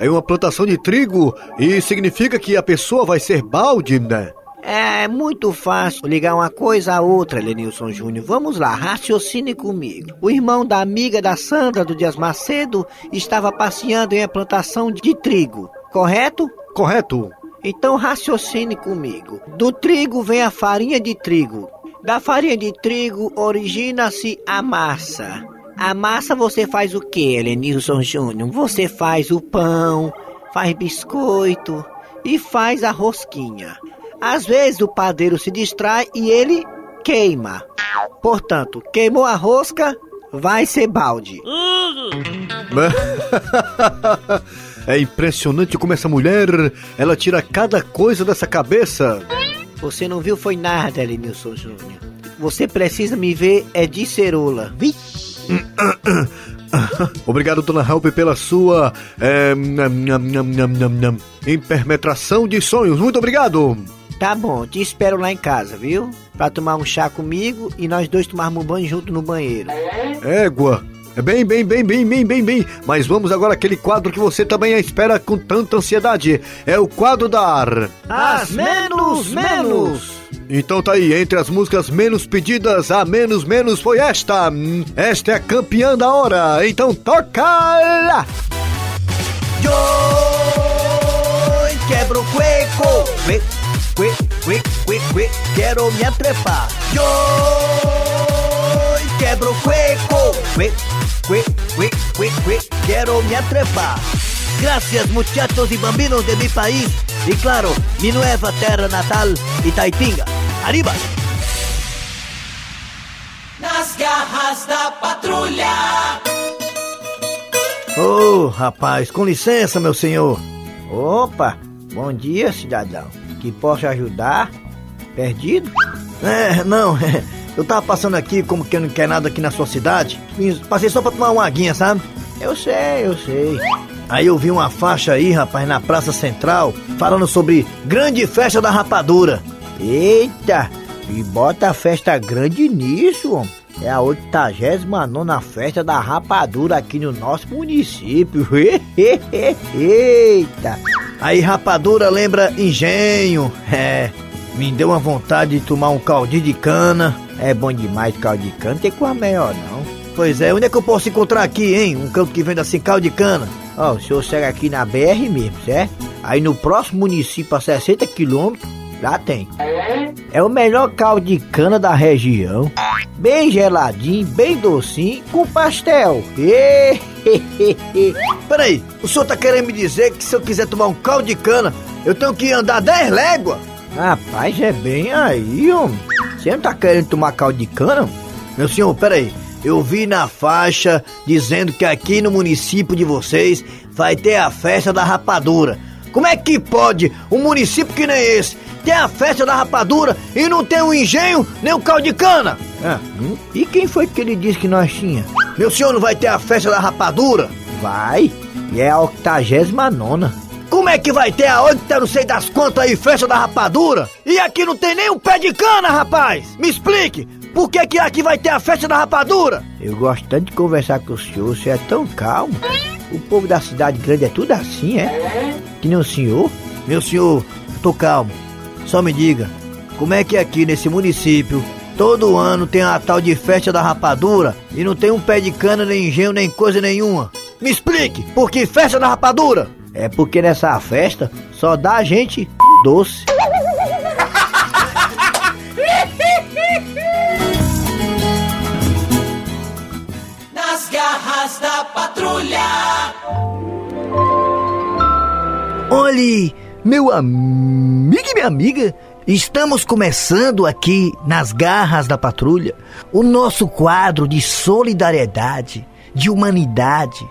em 0.00 0.08
uma 0.08 0.22
plantação 0.22 0.64
de 0.66 0.80
trigo 0.80 1.34
e 1.58 1.80
significa 1.80 2.38
que 2.38 2.56
a 2.56 2.62
pessoa 2.62 3.04
vai 3.04 3.18
ser 3.18 3.42
balde, 3.42 3.98
né? 3.98 4.32
É 4.62 5.06
muito 5.06 5.52
fácil 5.52 6.06
ligar 6.06 6.34
uma 6.34 6.48
coisa 6.48 6.94
a 6.94 7.00
outra, 7.00 7.40
Lenilson 7.40 7.90
Júnior. 7.90 8.24
Vamos 8.24 8.58
lá, 8.58 8.74
raciocine 8.74 9.52
comigo. 9.52 10.10
O 10.22 10.30
irmão 10.30 10.64
da 10.64 10.80
amiga 10.80 11.20
da 11.20 11.36
Sandra 11.36 11.84
do 11.84 11.94
Dias 11.94 12.16
Macedo 12.16 12.86
estava 13.12 13.52
passeando 13.52 14.14
em 14.14 14.20
uma 14.20 14.28
plantação 14.28 14.90
de 14.90 15.14
trigo, 15.16 15.68
correto? 15.92 16.48
Correto? 16.74 17.30
Então 17.62 17.96
raciocine 17.96 18.76
comigo. 18.76 19.40
Do 19.56 19.72
trigo 19.72 20.22
vem 20.22 20.42
a 20.42 20.50
farinha 20.50 21.00
de 21.00 21.14
trigo. 21.14 21.70
Da 22.02 22.20
farinha 22.20 22.56
de 22.56 22.72
trigo 22.72 23.32
origina-se 23.36 24.38
a 24.46 24.60
massa. 24.60 25.42
A 25.76 25.94
massa 25.94 26.34
você 26.34 26.66
faz 26.66 26.94
o 26.94 27.00
que, 27.00 27.42
Lenilson 27.42 28.02
Júnior? 28.02 28.50
Você 28.50 28.86
faz 28.86 29.30
o 29.30 29.40
pão, 29.40 30.12
faz 30.52 30.74
biscoito 30.74 31.84
e 32.24 32.38
faz 32.38 32.84
a 32.84 32.90
rosquinha. 32.90 33.78
Às 34.20 34.44
vezes 34.44 34.80
o 34.80 34.88
padeiro 34.88 35.38
se 35.38 35.50
distrai 35.50 36.06
e 36.14 36.30
ele 36.30 36.62
queima. 37.02 37.64
Portanto, 38.22 38.82
queimou 38.92 39.24
a 39.24 39.34
rosca, 39.34 39.96
vai 40.32 40.66
ser 40.66 40.86
balde. 40.86 41.40
É 44.86 44.98
impressionante 44.98 45.78
como 45.78 45.92
essa 45.92 46.08
mulher, 46.08 46.48
ela 46.98 47.16
tira 47.16 47.40
cada 47.40 47.82
coisa 47.82 48.24
dessa 48.24 48.46
cabeça. 48.46 49.22
Você 49.80 50.08
não 50.08 50.20
viu 50.20 50.36
foi 50.36 50.56
nada, 50.56 51.02
Lenilson 51.02 51.56
Júnior. 51.56 52.00
Você 52.38 52.66
precisa 52.66 53.16
me 53.16 53.34
ver 53.34 53.64
é 53.72 53.86
de 53.86 54.04
cerola. 54.04 54.74
Obrigado, 57.26 57.62
Dona 57.62 57.86
Help, 57.88 58.06
pela 58.06 58.34
sua 58.34 58.92
é, 59.20 59.54
nham, 59.54 60.18
nham, 60.18 60.42
nham, 60.42 61.16
impermetração 61.46 62.48
de 62.48 62.60
sonhos. 62.60 62.98
Muito 62.98 63.18
obrigado. 63.18 63.76
Tá 64.18 64.34
bom, 64.34 64.66
te 64.66 64.80
espero 64.80 65.16
lá 65.16 65.32
em 65.32 65.36
casa, 65.36 65.76
viu? 65.76 66.10
Pra 66.36 66.50
tomar 66.50 66.76
um 66.76 66.84
chá 66.84 67.08
comigo 67.08 67.72
e 67.78 67.88
nós 67.88 68.08
dois 68.08 68.26
tomarmos 68.26 68.64
um 68.64 68.66
banho 68.66 68.88
junto 68.88 69.12
no 69.12 69.22
banheiro. 69.22 69.70
Égua. 70.22 70.84
É 71.16 71.22
bem, 71.22 71.44
bem, 71.44 71.64
bem, 71.64 71.84
bem, 71.84 72.06
bem, 72.06 72.26
bem, 72.26 72.44
bem. 72.44 72.66
Mas 72.86 73.06
vamos 73.06 73.30
agora 73.30 73.54
àquele 73.54 73.76
quadro 73.76 74.12
que 74.12 74.18
você 74.18 74.44
também 74.44 74.78
espera 74.78 75.18
com 75.18 75.38
tanta 75.38 75.76
ansiedade. 75.76 76.40
É 76.66 76.78
o 76.78 76.88
quadro 76.88 77.28
dar. 77.28 77.88
As 78.08 78.50
menos 78.50 79.28
menos. 79.28 80.12
Então 80.48 80.82
tá 80.82 80.92
aí, 80.92 81.14
entre 81.14 81.38
as 81.38 81.48
músicas 81.48 81.88
menos 81.88 82.26
pedidas, 82.26 82.90
a 82.90 83.04
menos 83.04 83.44
menos 83.44 83.80
foi 83.80 83.98
esta. 83.98 84.52
Esta 84.96 85.32
é 85.32 85.34
a 85.36 85.40
campeã 85.40 85.96
da 85.96 86.12
hora. 86.12 86.66
Então 86.66 86.94
toca 86.94 87.42
lá. 87.42 88.26
Yo 89.62 89.70
quebro 91.88 92.20
o 92.20 92.24
cueco. 92.32 93.04
Cue, 93.24 93.40
cue, 93.94 94.12
cue, 94.44 94.62
cue, 94.84 95.00
cue, 95.12 95.30
quero 95.54 95.90
me 95.92 96.04
atrepar. 96.04 96.68
Yo 96.92 98.03
quebro 99.18 99.50
o 99.50 99.54
cueco. 99.62 100.32
Cue, 100.54 100.72
cue, 101.26 101.42
cue, 101.76 101.90
cue, 102.16 102.30
cue, 102.44 102.58
quero 102.86 103.22
me 103.22 103.36
atrepar. 103.36 103.98
Gracias 104.60 105.10
muchachos 105.10 105.70
y 105.72 105.76
bambinos 105.76 106.26
de 106.26 106.36
mi 106.36 106.48
país 106.48 106.88
y 107.26 107.32
claro, 107.36 107.70
mi 108.00 108.12
nueva 108.12 108.52
terra 108.52 108.88
natal, 108.88 109.34
Itaitinga. 109.64 110.24
Arriba! 110.64 110.92
Nas 113.58 113.96
garras 113.96 114.66
da 114.66 114.90
patrulha. 115.00 116.20
Ô, 117.96 118.48
rapaz, 118.48 119.10
com 119.10 119.24
licença, 119.24 119.80
meu 119.80 119.94
senhor. 119.94 120.38
Opa, 120.90 121.56
bom 121.94 122.12
dia, 122.12 122.52
cidadão. 122.52 123.06
Que 123.40 123.52
posso 123.52 123.86
ajudar? 123.86 124.50
Perdido? 125.16 125.70
É, 126.22 126.62
não, 126.64 126.98
eu 127.56 127.64
tava 127.64 127.82
passando 127.82 128.14
aqui 128.14 128.42
como 128.42 128.64
que 128.64 128.78
não 128.78 128.88
quer 128.88 129.08
nada 129.08 129.28
aqui 129.28 129.40
na 129.40 129.50
sua 129.50 129.66
cidade. 129.66 130.20
Passei 130.68 130.88
só 130.88 131.00
pra 131.00 131.10
tomar 131.10 131.30
uma 131.30 131.46
aguinha, 131.46 131.74
sabe? 131.74 132.00
Eu 132.40 132.56
sei, 132.56 133.04
eu 133.06 133.16
sei. 133.16 133.58
Aí 134.08 134.26
eu 134.26 134.36
vi 134.36 134.50
uma 134.50 134.68
faixa 134.68 135.12
aí, 135.12 135.32
rapaz, 135.32 135.66
na 135.66 135.80
Praça 135.80 136.12
Central, 136.12 136.74
falando 136.98 137.26
sobre 137.26 137.66
grande 137.86 138.26
festa 138.26 138.60
da 138.60 138.70
rapadura. 138.70 139.42
Eita, 139.80 140.70
E 141.08 141.22
bota 141.22 141.70
a 141.70 141.74
festa 141.74 142.18
grande 142.18 142.68
nisso, 142.68 143.34
homem. 143.34 143.50
É 143.82 143.90
a 143.90 144.00
89 144.00 145.44
festa 145.44 145.82
da 145.82 145.98
rapadura 145.98 146.76
aqui 146.76 146.98
no 146.98 147.12
nosso 147.12 147.48
município. 147.48 148.46
Eita! 149.74 150.78
Aí 151.20 151.40
rapadura 151.40 152.08
lembra 152.08 152.52
engenho. 152.56 153.50
É, 153.72 154.10
me 154.54 154.70
deu 154.70 154.88
uma 154.90 154.98
vontade 154.98 155.58
de 155.58 155.66
tomar 155.66 155.90
um 155.90 155.98
caldinho 155.98 156.42
de 156.42 156.52
cana. 156.52 157.16
É 157.44 157.52
bom 157.52 157.70
demais 157.70 158.16
caldo 158.16 158.42
de 158.42 158.50
cana, 158.52 158.80
tem 158.80 158.90
coisa 158.90 159.12
melhor 159.12 159.54
não. 159.54 159.84
Pois 160.16 160.40
é, 160.40 160.54
onde 160.54 160.64
é 160.64 160.68
que 160.70 160.76
eu 160.78 160.82
posso 160.82 161.10
encontrar 161.10 161.42
aqui, 161.42 161.74
hein? 161.74 161.94
Um 161.94 162.08
canto 162.08 162.32
que 162.32 162.42
venda 162.42 162.62
assim 162.62 162.80
caldo 162.80 163.02
de 163.02 163.10
cana. 163.10 163.46
Ó, 163.76 163.92
o 163.92 164.00
senhor 164.00 164.24
segue 164.24 164.46
aqui 164.46 164.70
na 164.70 164.82
BR 164.86 165.28
mesmo, 165.30 165.52
certo? 165.62 165.92
Aí 166.22 166.40
no 166.40 166.54
próximo 166.54 167.00
município 167.00 167.54
a 167.54 167.60
60 167.60 168.06
quilômetros, 168.06 168.66
lá 169.02 169.18
tem. 169.18 169.46
É 170.32 170.42
o 170.42 170.48
melhor 170.48 170.90
caldo 170.92 171.26
de 171.26 171.38
cana 171.38 171.78
da 171.78 171.92
região. 171.94 172.72
Bem 173.18 173.50
geladinho, 173.50 174.26
bem 174.28 174.56
docinho, 174.56 175.22
com 175.30 175.46
pastel. 175.46 176.24
Peraí, 178.48 178.82
o 179.02 179.08
senhor 179.08 179.26
tá 179.26 179.36
querendo 179.36 179.66
me 179.66 179.72
dizer 179.74 180.12
que 180.12 180.24
se 180.24 180.34
eu 180.34 180.40
quiser 180.40 180.66
tomar 180.66 180.86
um 180.86 180.94
caldo 180.94 181.26
de 181.26 181.34
cana, 181.34 181.74
eu 182.06 182.14
tenho 182.14 182.32
que 182.32 182.50
andar 182.52 182.80
10 182.80 183.10
léguas? 183.10 183.58
Rapaz, 183.94 184.58
é 184.60 184.72
bem 184.72 185.12
aí, 185.12 185.70
homem. 185.70 185.98
Você 186.44 186.50
não 186.50 186.60
tá 186.60 186.74
querendo 186.74 187.06
tomar 187.06 187.32
caldo 187.32 187.56
de 187.56 187.64
cana? 187.64 188.06
Meu 188.58 188.68
senhor, 188.68 188.94
peraí. 188.94 189.32
Eu 189.64 189.80
vi 189.82 190.06
na 190.06 190.28
faixa 190.28 191.02
dizendo 191.26 191.72
que 191.72 191.86
aqui 191.86 192.20
no 192.20 192.30
município 192.30 192.94
de 192.94 193.02
vocês 193.02 193.64
vai 193.92 194.14
ter 194.14 194.36
a 194.36 194.50
festa 194.50 194.92
da 194.92 195.02
rapadura. 195.02 195.78
Como 196.12 196.26
é 196.26 196.36
que 196.36 196.60
pode 196.60 197.10
um 197.30 197.38
município 197.38 197.94
que 197.94 198.06
nem 198.06 198.22
esse 198.22 198.58
ter 198.84 198.92
a 198.92 199.08
festa 199.08 199.46
da 199.46 199.54
rapadura 199.54 200.14
e 200.36 200.46
não 200.46 200.62
ter 200.62 200.82
um 200.82 200.92
engenho 200.92 201.46
nem 201.62 201.72
um 201.72 201.80
caldo 201.80 202.02
de 202.02 202.12
cana? 202.12 202.58
Ah, 202.84 203.00
hum? 203.18 203.38
E 203.54 203.64
quem 203.64 203.86
foi 203.86 204.06
que 204.06 204.20
ele 204.20 204.36
disse 204.36 204.58
que 204.58 204.68
nós 204.68 204.92
tinha? 204.92 205.24
Meu 205.56 205.70
senhor 205.70 205.94
não 205.94 206.00
vai 206.00 206.14
ter 206.14 206.26
a 206.26 206.38
festa 206.38 206.68
da 206.68 206.78
rapadura? 206.78 207.48
Vai. 207.80 208.30
E 208.70 208.82
é 208.82 208.90
a 208.90 209.00
89 209.00 209.96
Como 210.74 210.88
é 210.88 210.98
que 210.98 211.12
vai 211.12 211.30
ter 211.30 211.46
a 211.46 211.62
80 211.62 212.00
não 212.00 212.06
sei 212.06 212.24
das 212.24 212.50
contas 212.50 212.82
aí, 212.82 212.96
festa 212.96 213.28
da 213.28 213.38
rapadura? 213.38 214.10
E 214.26 214.40
aqui 214.40 214.64
não 214.64 214.76
tem 214.76 214.92
nem 214.96 215.08
um 215.08 215.20
pé 215.20 215.38
de 215.38 215.52
cana, 215.54 215.88
rapaz! 215.88 216.56
Me 216.58 216.68
explique! 216.68 217.26
Por 217.54 217.70
que, 217.70 217.86
que 217.86 217.96
aqui 217.96 218.24
vai 218.24 218.36
ter 218.36 218.48
a 218.48 218.58
festa 218.58 218.88
da 218.88 218.96
rapadura? 218.96 219.62
Eu 219.80 219.94
gosto 219.94 220.26
tanto 220.26 220.46
de 220.46 220.52
conversar 220.52 220.98
com 220.98 221.12
o 221.12 221.16
senhor, 221.18 221.54
você 221.54 221.70
é 221.70 221.76
tão 221.88 222.04
calmo. 222.08 222.54
O 223.12 223.20
povo 223.20 223.46
da 223.46 223.60
cidade 223.60 223.98
grande 223.98 224.24
é 224.24 224.28
tudo 224.28 224.50
assim, 224.50 224.98
é? 224.98 225.54
Que 225.80 225.86
nem 225.86 225.96
o 225.96 226.02
senhor? 226.02 226.50
Meu 226.88 227.00
senhor, 227.00 227.44
eu 227.68 227.80
tô 227.80 227.94
calmo. 227.94 228.32
Só 228.84 229.00
me 229.00 229.12
diga, 229.12 229.48
como 229.96 230.12
é 230.12 230.24
que 230.24 230.36
aqui 230.36 230.66
nesse 230.66 230.88
município 230.88 231.64
todo 231.96 232.36
ano 232.36 232.66
tem 232.66 232.82
a 232.82 232.98
tal 232.98 233.20
de 233.20 233.36
festa 233.36 233.72
da 233.72 233.80
rapadura 233.80 234.56
e 234.74 234.82
não 234.82 234.96
tem 234.96 235.12
um 235.12 235.20
pé 235.20 235.38
de 235.38 235.52
cana, 235.52 235.84
nem 235.84 236.08
engenho, 236.08 236.32
nem 236.32 236.50
coisa 236.50 236.80
nenhuma? 236.80 237.30
Me 237.60 237.70
explique, 237.70 238.24
por 238.32 238.50
que 238.50 238.66
festa 238.66 238.98
da 238.98 239.06
rapadura? 239.06 239.83
É 239.94 240.08
porque 240.08 240.42
nessa 240.42 240.78
festa 240.80 241.30
só 241.52 241.76
dá 241.76 242.02
gente 242.02 242.50
doce. 242.82 243.24
Nas 250.52 250.90
garras 250.90 251.58
da 251.60 251.84
patrulha. 251.84 252.58
Olhe, 255.90 256.52
meu 256.84 257.12
amigo 257.12 258.24
e 258.26 258.34
minha 258.34 258.48
amiga, 258.48 258.92
estamos 259.28 259.84
começando 259.84 260.66
aqui 260.66 261.12
nas 261.24 261.52
garras 261.52 262.08
da 262.08 262.18
patrulha 262.18 262.74
o 263.12 263.22
nosso 263.22 263.68
quadro 263.68 264.26
de 264.26 264.42
solidariedade, 264.42 265.86
de 266.12 266.28
humanidade, 266.28 267.24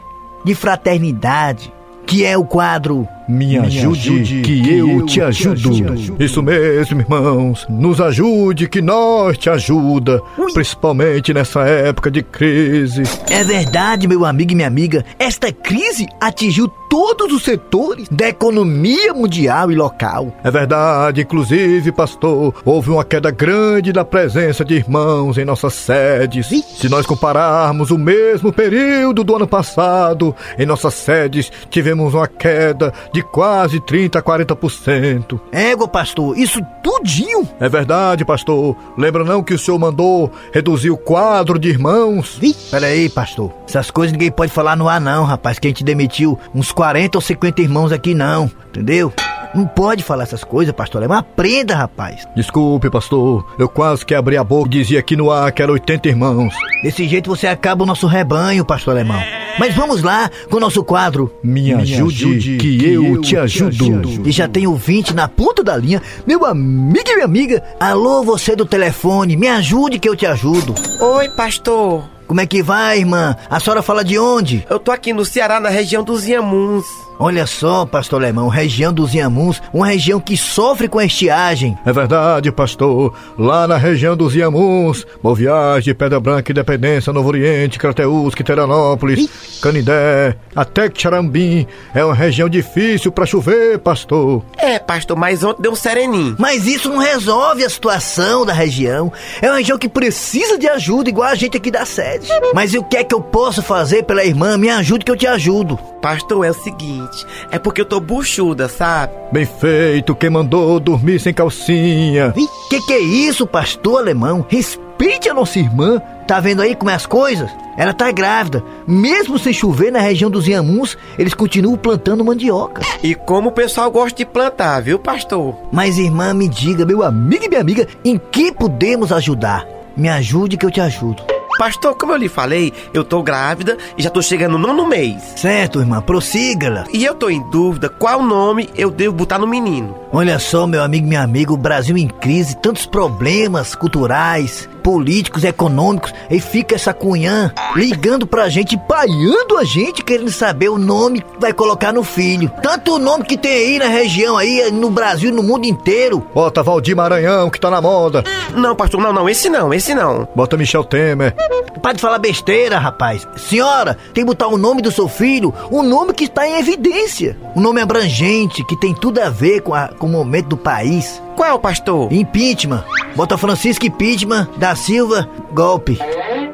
de 0.46 0.56
fraternidade, 0.56 1.74
que 2.14 2.24
é 2.24 2.38
o 2.38 2.46
quadro 2.46 3.10
Me 3.28 3.58
ajude, 3.58 4.42
que, 4.42 4.78
eu, 4.78 5.06
te 5.06 5.22
ajudo. 5.22 6.16
Isso 6.20 6.42
mesmo, 6.44 7.02
irmãos. 7.02 7.66
Nos 7.70 8.02
ajude 8.02 8.68
que 8.68 8.82
nós 8.82 9.38
te 9.38 9.50
ajuda. 9.50 10.22
Principalmente 10.54 11.34
nessa 11.34 11.62
época 11.62 12.12
de 12.12 12.22
crise. 12.22 13.04
É 13.30 13.44
verdade, 13.44 14.08
meu 14.08 14.26
amigo 14.26 14.52
e 14.52 14.56
minha 14.56 14.68
amiga, 14.68 15.06
esta 15.18 15.52
crise 15.52 16.08
atingiu 16.20 16.68
todos 16.90 17.34
os 17.34 17.44
setores 17.44 18.08
da 18.10 18.28
economia 18.28 19.14
mundial 19.14 19.72
e 19.72 19.76
local. 19.76 20.32
É 20.44 20.52
verdade, 20.52 21.22
inclusive, 21.22 21.92
pastor, 21.92 22.54
houve 22.64 22.92
uma 22.92 23.04
queda 23.04 23.32
grande 23.32 23.92
da 23.92 24.06
presença 24.06 24.64
de 24.64 24.76
irmãos 24.76 25.38
em 25.38 25.46
nossas 25.46 25.74
sedes. 25.74 26.48
Se 26.48 26.88
nós 26.90 27.06
compararmos 27.06 27.90
o 27.90 27.98
mesmo 27.98 28.54
período 28.54 29.24
do 29.24 29.36
ano 29.36 29.48
passado, 29.48 30.36
em 30.58 30.66
nossas 30.68 30.94
sedes 30.94 31.52
tivemos 31.70 32.14
uma 32.14 32.28
queda 32.28 32.94
de 33.14 33.22
quase 33.22 33.80
30 33.80 34.18
a 34.20 34.22
40%. 34.22 35.40
Égua, 35.52 35.88
pastor, 35.88 36.38
isso 36.38 36.60
tudinho? 36.84 37.48
É 37.60 37.70
verdade, 37.70 38.26
pastor. 38.26 38.76
Lembra 38.98 39.24
não 39.24 39.44
que 39.44 39.54
o 39.54 39.60
senhor 39.60 39.78
mandou 39.78 40.32
reduzir 40.52 40.90
o 40.90 40.98
quadro 40.98 41.60
de 41.60 41.70
irmãos? 41.70 42.40
Peraí, 42.72 43.08
pastor. 43.10 43.54
Essas 43.68 43.92
coisas 43.92 44.12
ninguém 44.12 44.32
pode 44.32 44.52
falar 44.52 44.76
no 44.76 44.90
ar 44.90 45.00
não, 45.00 45.24
rapaz, 45.24 45.60
que 45.60 45.68
a 45.68 45.70
gente 45.70 45.84
demitiu 45.84 46.38
uns 46.54 46.72
40 46.72 47.18
ou 47.18 47.22
50 47.22 47.62
irmãos 47.62 47.92
aqui 47.92 48.16
não, 48.16 48.50
entendeu? 48.70 49.14
Não 49.54 49.68
pode 49.68 50.04
falar 50.04 50.24
essas 50.24 50.44
coisas, 50.44 50.74
pastor. 50.74 51.04
Uma 51.04 51.20
aprenda, 51.20 51.76
rapaz. 51.76 52.28
Desculpe, 52.36 52.90
pastor. 52.90 53.46
Eu 53.60 53.70
quase 53.70 54.06
que 54.06 54.16
abri 54.16 54.36
a 54.36 54.44
boca 54.44 54.68
e 54.68 54.80
dizia 54.80 55.00
aqui 55.00 55.16
no 55.16 55.32
ar 55.32 55.52
que 55.52 55.62
era 55.62 55.72
80 55.72 56.08
irmãos. 56.08 56.54
Desse 56.82 57.08
jeito 57.08 57.30
você 57.30 57.48
acaba 57.48 57.84
o 57.84 57.86
nosso 57.86 58.08
rebanho, 58.08 58.66
pastor 58.66 58.94
alemão. 58.94 59.22
Mas 59.60 59.76
vamos 59.76 60.02
lá 60.02 60.30
com 60.50 60.58
o 60.58 60.60
nosso 60.60 60.84
quadro. 60.84 61.32
Me 61.44 61.72
ajude, 61.74 62.58
que, 62.58 62.94
eu, 62.94 63.22
te 63.22 63.38
ajudo. 63.38 64.28
E 64.28 64.32
já 64.32 64.48
tem 64.48 64.66
ouvinte 64.66 65.14
na 65.14 65.28
ponta 65.28 65.64
da 65.64 65.78
linha, 65.78 66.02
meu 66.26 66.46
amigo 66.46 67.04
e 67.08 67.14
minha 67.14 67.26
amiga. 67.26 67.64
Alô, 67.80 68.24
você 68.24 68.56
do 68.56 68.66
telefone, 68.66 69.38
me 69.38 69.48
ajude 69.48 70.00
que 70.00 70.10
eu 70.10 70.16
te 70.16 70.26
ajudo. 70.26 70.74
Oi, 71.00 71.30
pastor. 71.30 72.04
Como 72.26 72.42
é 72.42 72.48
que 72.48 72.64
vai, 72.64 73.00
irmã? 73.00 73.36
A 73.50 73.60
senhora 73.60 73.84
fala 73.84 74.04
de 74.04 74.18
onde? 74.18 74.66
Eu 74.68 74.80
tô 74.80 74.92
aqui 74.92 75.14
no 75.14 75.24
Ceará, 75.24 75.60
na 75.60 75.70
região 75.70 76.04
dos 76.04 76.28
Iamuns. 76.28 76.86
Olha 77.26 77.48
só, 77.48 77.86
pastor 77.86 78.22
Alemão, 78.22 78.50
região 78.50 78.92
dos 78.92 79.14
Iamuns, 79.14 79.62
uma 79.74 79.88
região 79.88 80.20
que 80.20 80.36
sofre 80.36 80.90
com 80.90 81.02
estiagem. 81.02 81.78
É 81.86 81.94
verdade, 81.94 82.52
pastor. 82.52 83.14
Lá 83.40 83.66
na 83.66 83.78
região 83.78 84.18
dos 84.18 84.36
Iamuns, 84.36 85.08
Boa 85.24 85.34
Viagem, 85.34 85.96
Pedra 85.96 86.20
Branca, 86.20 86.52
Independência, 86.52 87.14
Novo 87.14 87.30
Oriente, 87.30 87.80
Crateus, 87.80 88.36
Quiteranópolis, 88.36 89.60
Canindé, 89.62 90.36
até 90.54 90.92
Xarambim. 90.94 91.66
É 91.96 92.04
uma 92.04 92.14
região 92.14 92.50
difícil 92.50 93.10
para 93.10 93.26
chover, 93.26 93.80
pastor. 93.80 94.44
É, 94.58 94.78
pastor, 94.78 95.16
mas 95.16 95.46
ontem 95.46 95.62
deu 95.62 95.72
um 95.72 95.78
sereninho. 95.78 96.36
Mas 96.38 96.68
isso 96.68 96.90
não 96.90 96.98
resolve 96.98 97.64
a 97.64 97.70
situação 97.70 98.46
da 98.46 98.52
região. 98.52 99.14
É 99.42 99.48
uma 99.48 99.60
região 99.60 99.78
que 99.78 99.88
precisa 99.88 100.58
de 100.58 100.68
ajuda, 100.68 101.08
igual 101.08 101.30
a 101.30 101.36
gente 101.36 101.56
aqui 101.56 101.72
da 101.72 101.86
sede. 101.86 102.28
Mas 102.54 102.74
e 102.74 102.78
o 102.78 102.84
que 102.84 102.98
é 102.98 103.04
que 103.06 103.16
eu 103.16 103.22
posso 103.22 103.62
fazer 103.62 104.04
pela 104.04 104.26
irmã? 104.26 104.58
Me 104.58 104.70
ajude 104.70 105.06
que 105.06 105.12
eu 105.12 105.16
te 105.16 105.26
ajudo. 105.26 105.80
Pastor, 106.02 106.46
é 106.46 106.50
o 106.50 106.54
seguinte, 106.54 107.13
é 107.52 107.60
porque 107.60 107.82
eu 107.82 107.86
tô 107.86 108.00
buchuda, 108.00 108.68
sabe? 108.68 109.14
Bem 109.32 109.46
feito, 109.46 110.16
quem 110.16 110.30
mandou 110.30 110.80
dormir 110.80 111.20
sem 111.20 111.34
calcinha? 111.34 112.34
Que 112.70 112.82
que 112.82 112.94
é 112.94 113.00
isso, 113.00 113.46
pastor 113.46 114.00
alemão? 114.00 114.46
Respeite 114.50 115.30
a 115.30 115.34
nossa 115.34 115.60
irmã. 115.60 116.02
Tá 116.28 116.40
vendo 116.40 116.62
aí 116.62 116.76
como 116.76 116.90
é 116.90 116.94
as 116.94 117.06
coisas? 117.06 117.50
Ela 117.78 117.94
tá 117.94 118.12
grávida. 118.12 118.64
Mesmo 118.88 119.38
sem 119.38 119.52
chover 119.52 119.92
na 119.92 120.00
região 120.00 120.30
dos 120.30 120.48
Iamuns, 120.48 120.98
eles 121.18 121.34
continuam 121.34 121.76
plantando 121.76 122.24
mandioca. 122.24 122.82
E 123.04 123.14
como 123.14 123.50
o 123.50 123.54
pessoal 123.54 123.92
gosta 123.92 124.18
de 124.18 124.26
plantar, 124.26 124.82
viu, 124.82 124.98
pastor? 124.98 125.56
Mas 125.72 125.98
irmã, 125.98 126.34
me 126.34 126.48
diga, 126.48 126.86
meu 126.86 127.04
amigo 127.04 127.46
e 127.46 127.50
minha 127.50 127.62
amiga, 127.62 127.88
em 128.06 128.18
que 128.18 128.52
podemos 128.52 129.12
ajudar? 129.12 129.68
Me 129.98 130.08
ajude 130.10 130.58
que 130.58 130.66
eu 130.66 130.72
te 130.72 130.80
ajudo. 130.80 131.33
Pastor, 131.58 131.96
como 131.96 132.12
eu 132.12 132.18
lhe 132.18 132.28
falei, 132.28 132.74
eu 132.94 133.04
tô 133.04 133.22
grávida 133.22 133.78
e 133.98 134.04
já 134.04 134.10
tô 134.10 134.22
chegando 134.22 134.58
no 134.58 134.68
nono 134.68 134.88
mês. 134.88 135.22
Certo, 135.36 135.80
irmã, 135.80 136.02
prossiga-la. 136.02 136.86
E 136.92 137.06
eu 137.06 137.14
tô 137.14 137.30
em 137.30 137.42
dúvida 137.50 137.90
qual 137.90 138.24
nome 138.24 138.70
eu 138.76 138.90
devo 138.90 139.14
botar 139.14 139.38
no 139.38 139.48
menino. 139.48 139.96
Olha 140.12 140.38
só, 140.40 140.68
meu 140.68 140.84
amigo 140.84 141.06
e 141.06 141.10
minha 141.10 141.22
amiga, 141.22 141.54
o 141.54 141.58
Brasil 141.58 141.98
em 141.98 142.08
crise, 142.08 142.56
tantos 142.58 142.86
problemas 142.86 143.74
culturais, 143.76 144.70
políticos, 144.84 145.44
econômicos, 145.44 146.14
e 146.30 146.40
fica 146.40 146.76
essa 146.76 146.94
cunhã 146.94 147.52
ligando 147.76 148.28
pra 148.28 148.50
gente, 148.50 148.78
paiando 148.78 149.58
a 149.58 149.64
gente, 149.64 150.04
querendo 150.04 150.32
saber 150.32 150.70
o 150.70 150.78
nome 150.78 151.22
que 151.22 151.40
vai 151.40 151.54
colocar 151.54 151.94
no 151.94 152.04
filho. 152.04 152.52
Tanto 152.62 152.96
o 152.96 153.00
nome 153.00 153.24
que 153.24 153.38
tem 153.38 153.52
aí 153.52 153.80
na 153.80 153.88
região, 153.88 154.38
aí 154.38 154.70
no 154.72 154.92
Brasil, 154.92 155.32
no 155.32 155.42
mundo 155.42 155.66
inteiro. 155.66 156.24
Bota 156.34 156.62
Valdir 156.62 156.96
Maranhão, 156.96 157.50
que 157.50 157.60
tá 157.60 157.72
na 157.72 157.82
moda. 157.82 158.24
Não, 158.54 158.76
pastor, 158.76 159.02
não, 159.02 159.14
não, 159.14 159.30
esse 159.30 159.50
não, 159.50 159.74
esse 159.74 159.96
não. 159.96 160.28
Bota 160.36 160.58
Michel 160.58 160.84
Temer. 160.84 161.34
Para 161.82 161.94
de 161.94 162.02
falar 162.02 162.18
besteira, 162.20 162.78
rapaz. 162.80 163.28
Senhora, 163.36 163.98
tem 164.14 164.24
que 164.24 164.28
botar 164.30 164.48
o 164.48 164.58
nome 164.58 164.82
do 164.82 164.92
seu 164.92 165.08
filho, 165.08 165.54
um 165.72 165.84
nome 165.84 166.14
que 166.14 166.26
está 166.26 166.48
em 166.48 166.58
evidência. 166.60 167.38
Um 167.56 167.62
nome 167.62 167.82
abrangente, 167.82 168.64
que 168.66 168.78
tem 168.80 168.94
tudo 168.94 169.20
a 169.20 169.30
ver 169.30 169.62
com, 169.62 169.74
a- 169.74 169.90
com 169.90 170.08
o 170.08 170.10
momento 170.10 170.48
do 170.50 170.58
país. 170.58 171.22
Qual, 171.36 171.60
pastor? 171.60 172.12
Impeachment. 172.14 172.84
Bota 173.16 173.38
Francisco 173.38 173.86
Impeachment 173.86 174.48
da 174.58 174.76
Silva, 174.76 175.28
golpe. 175.52 176.00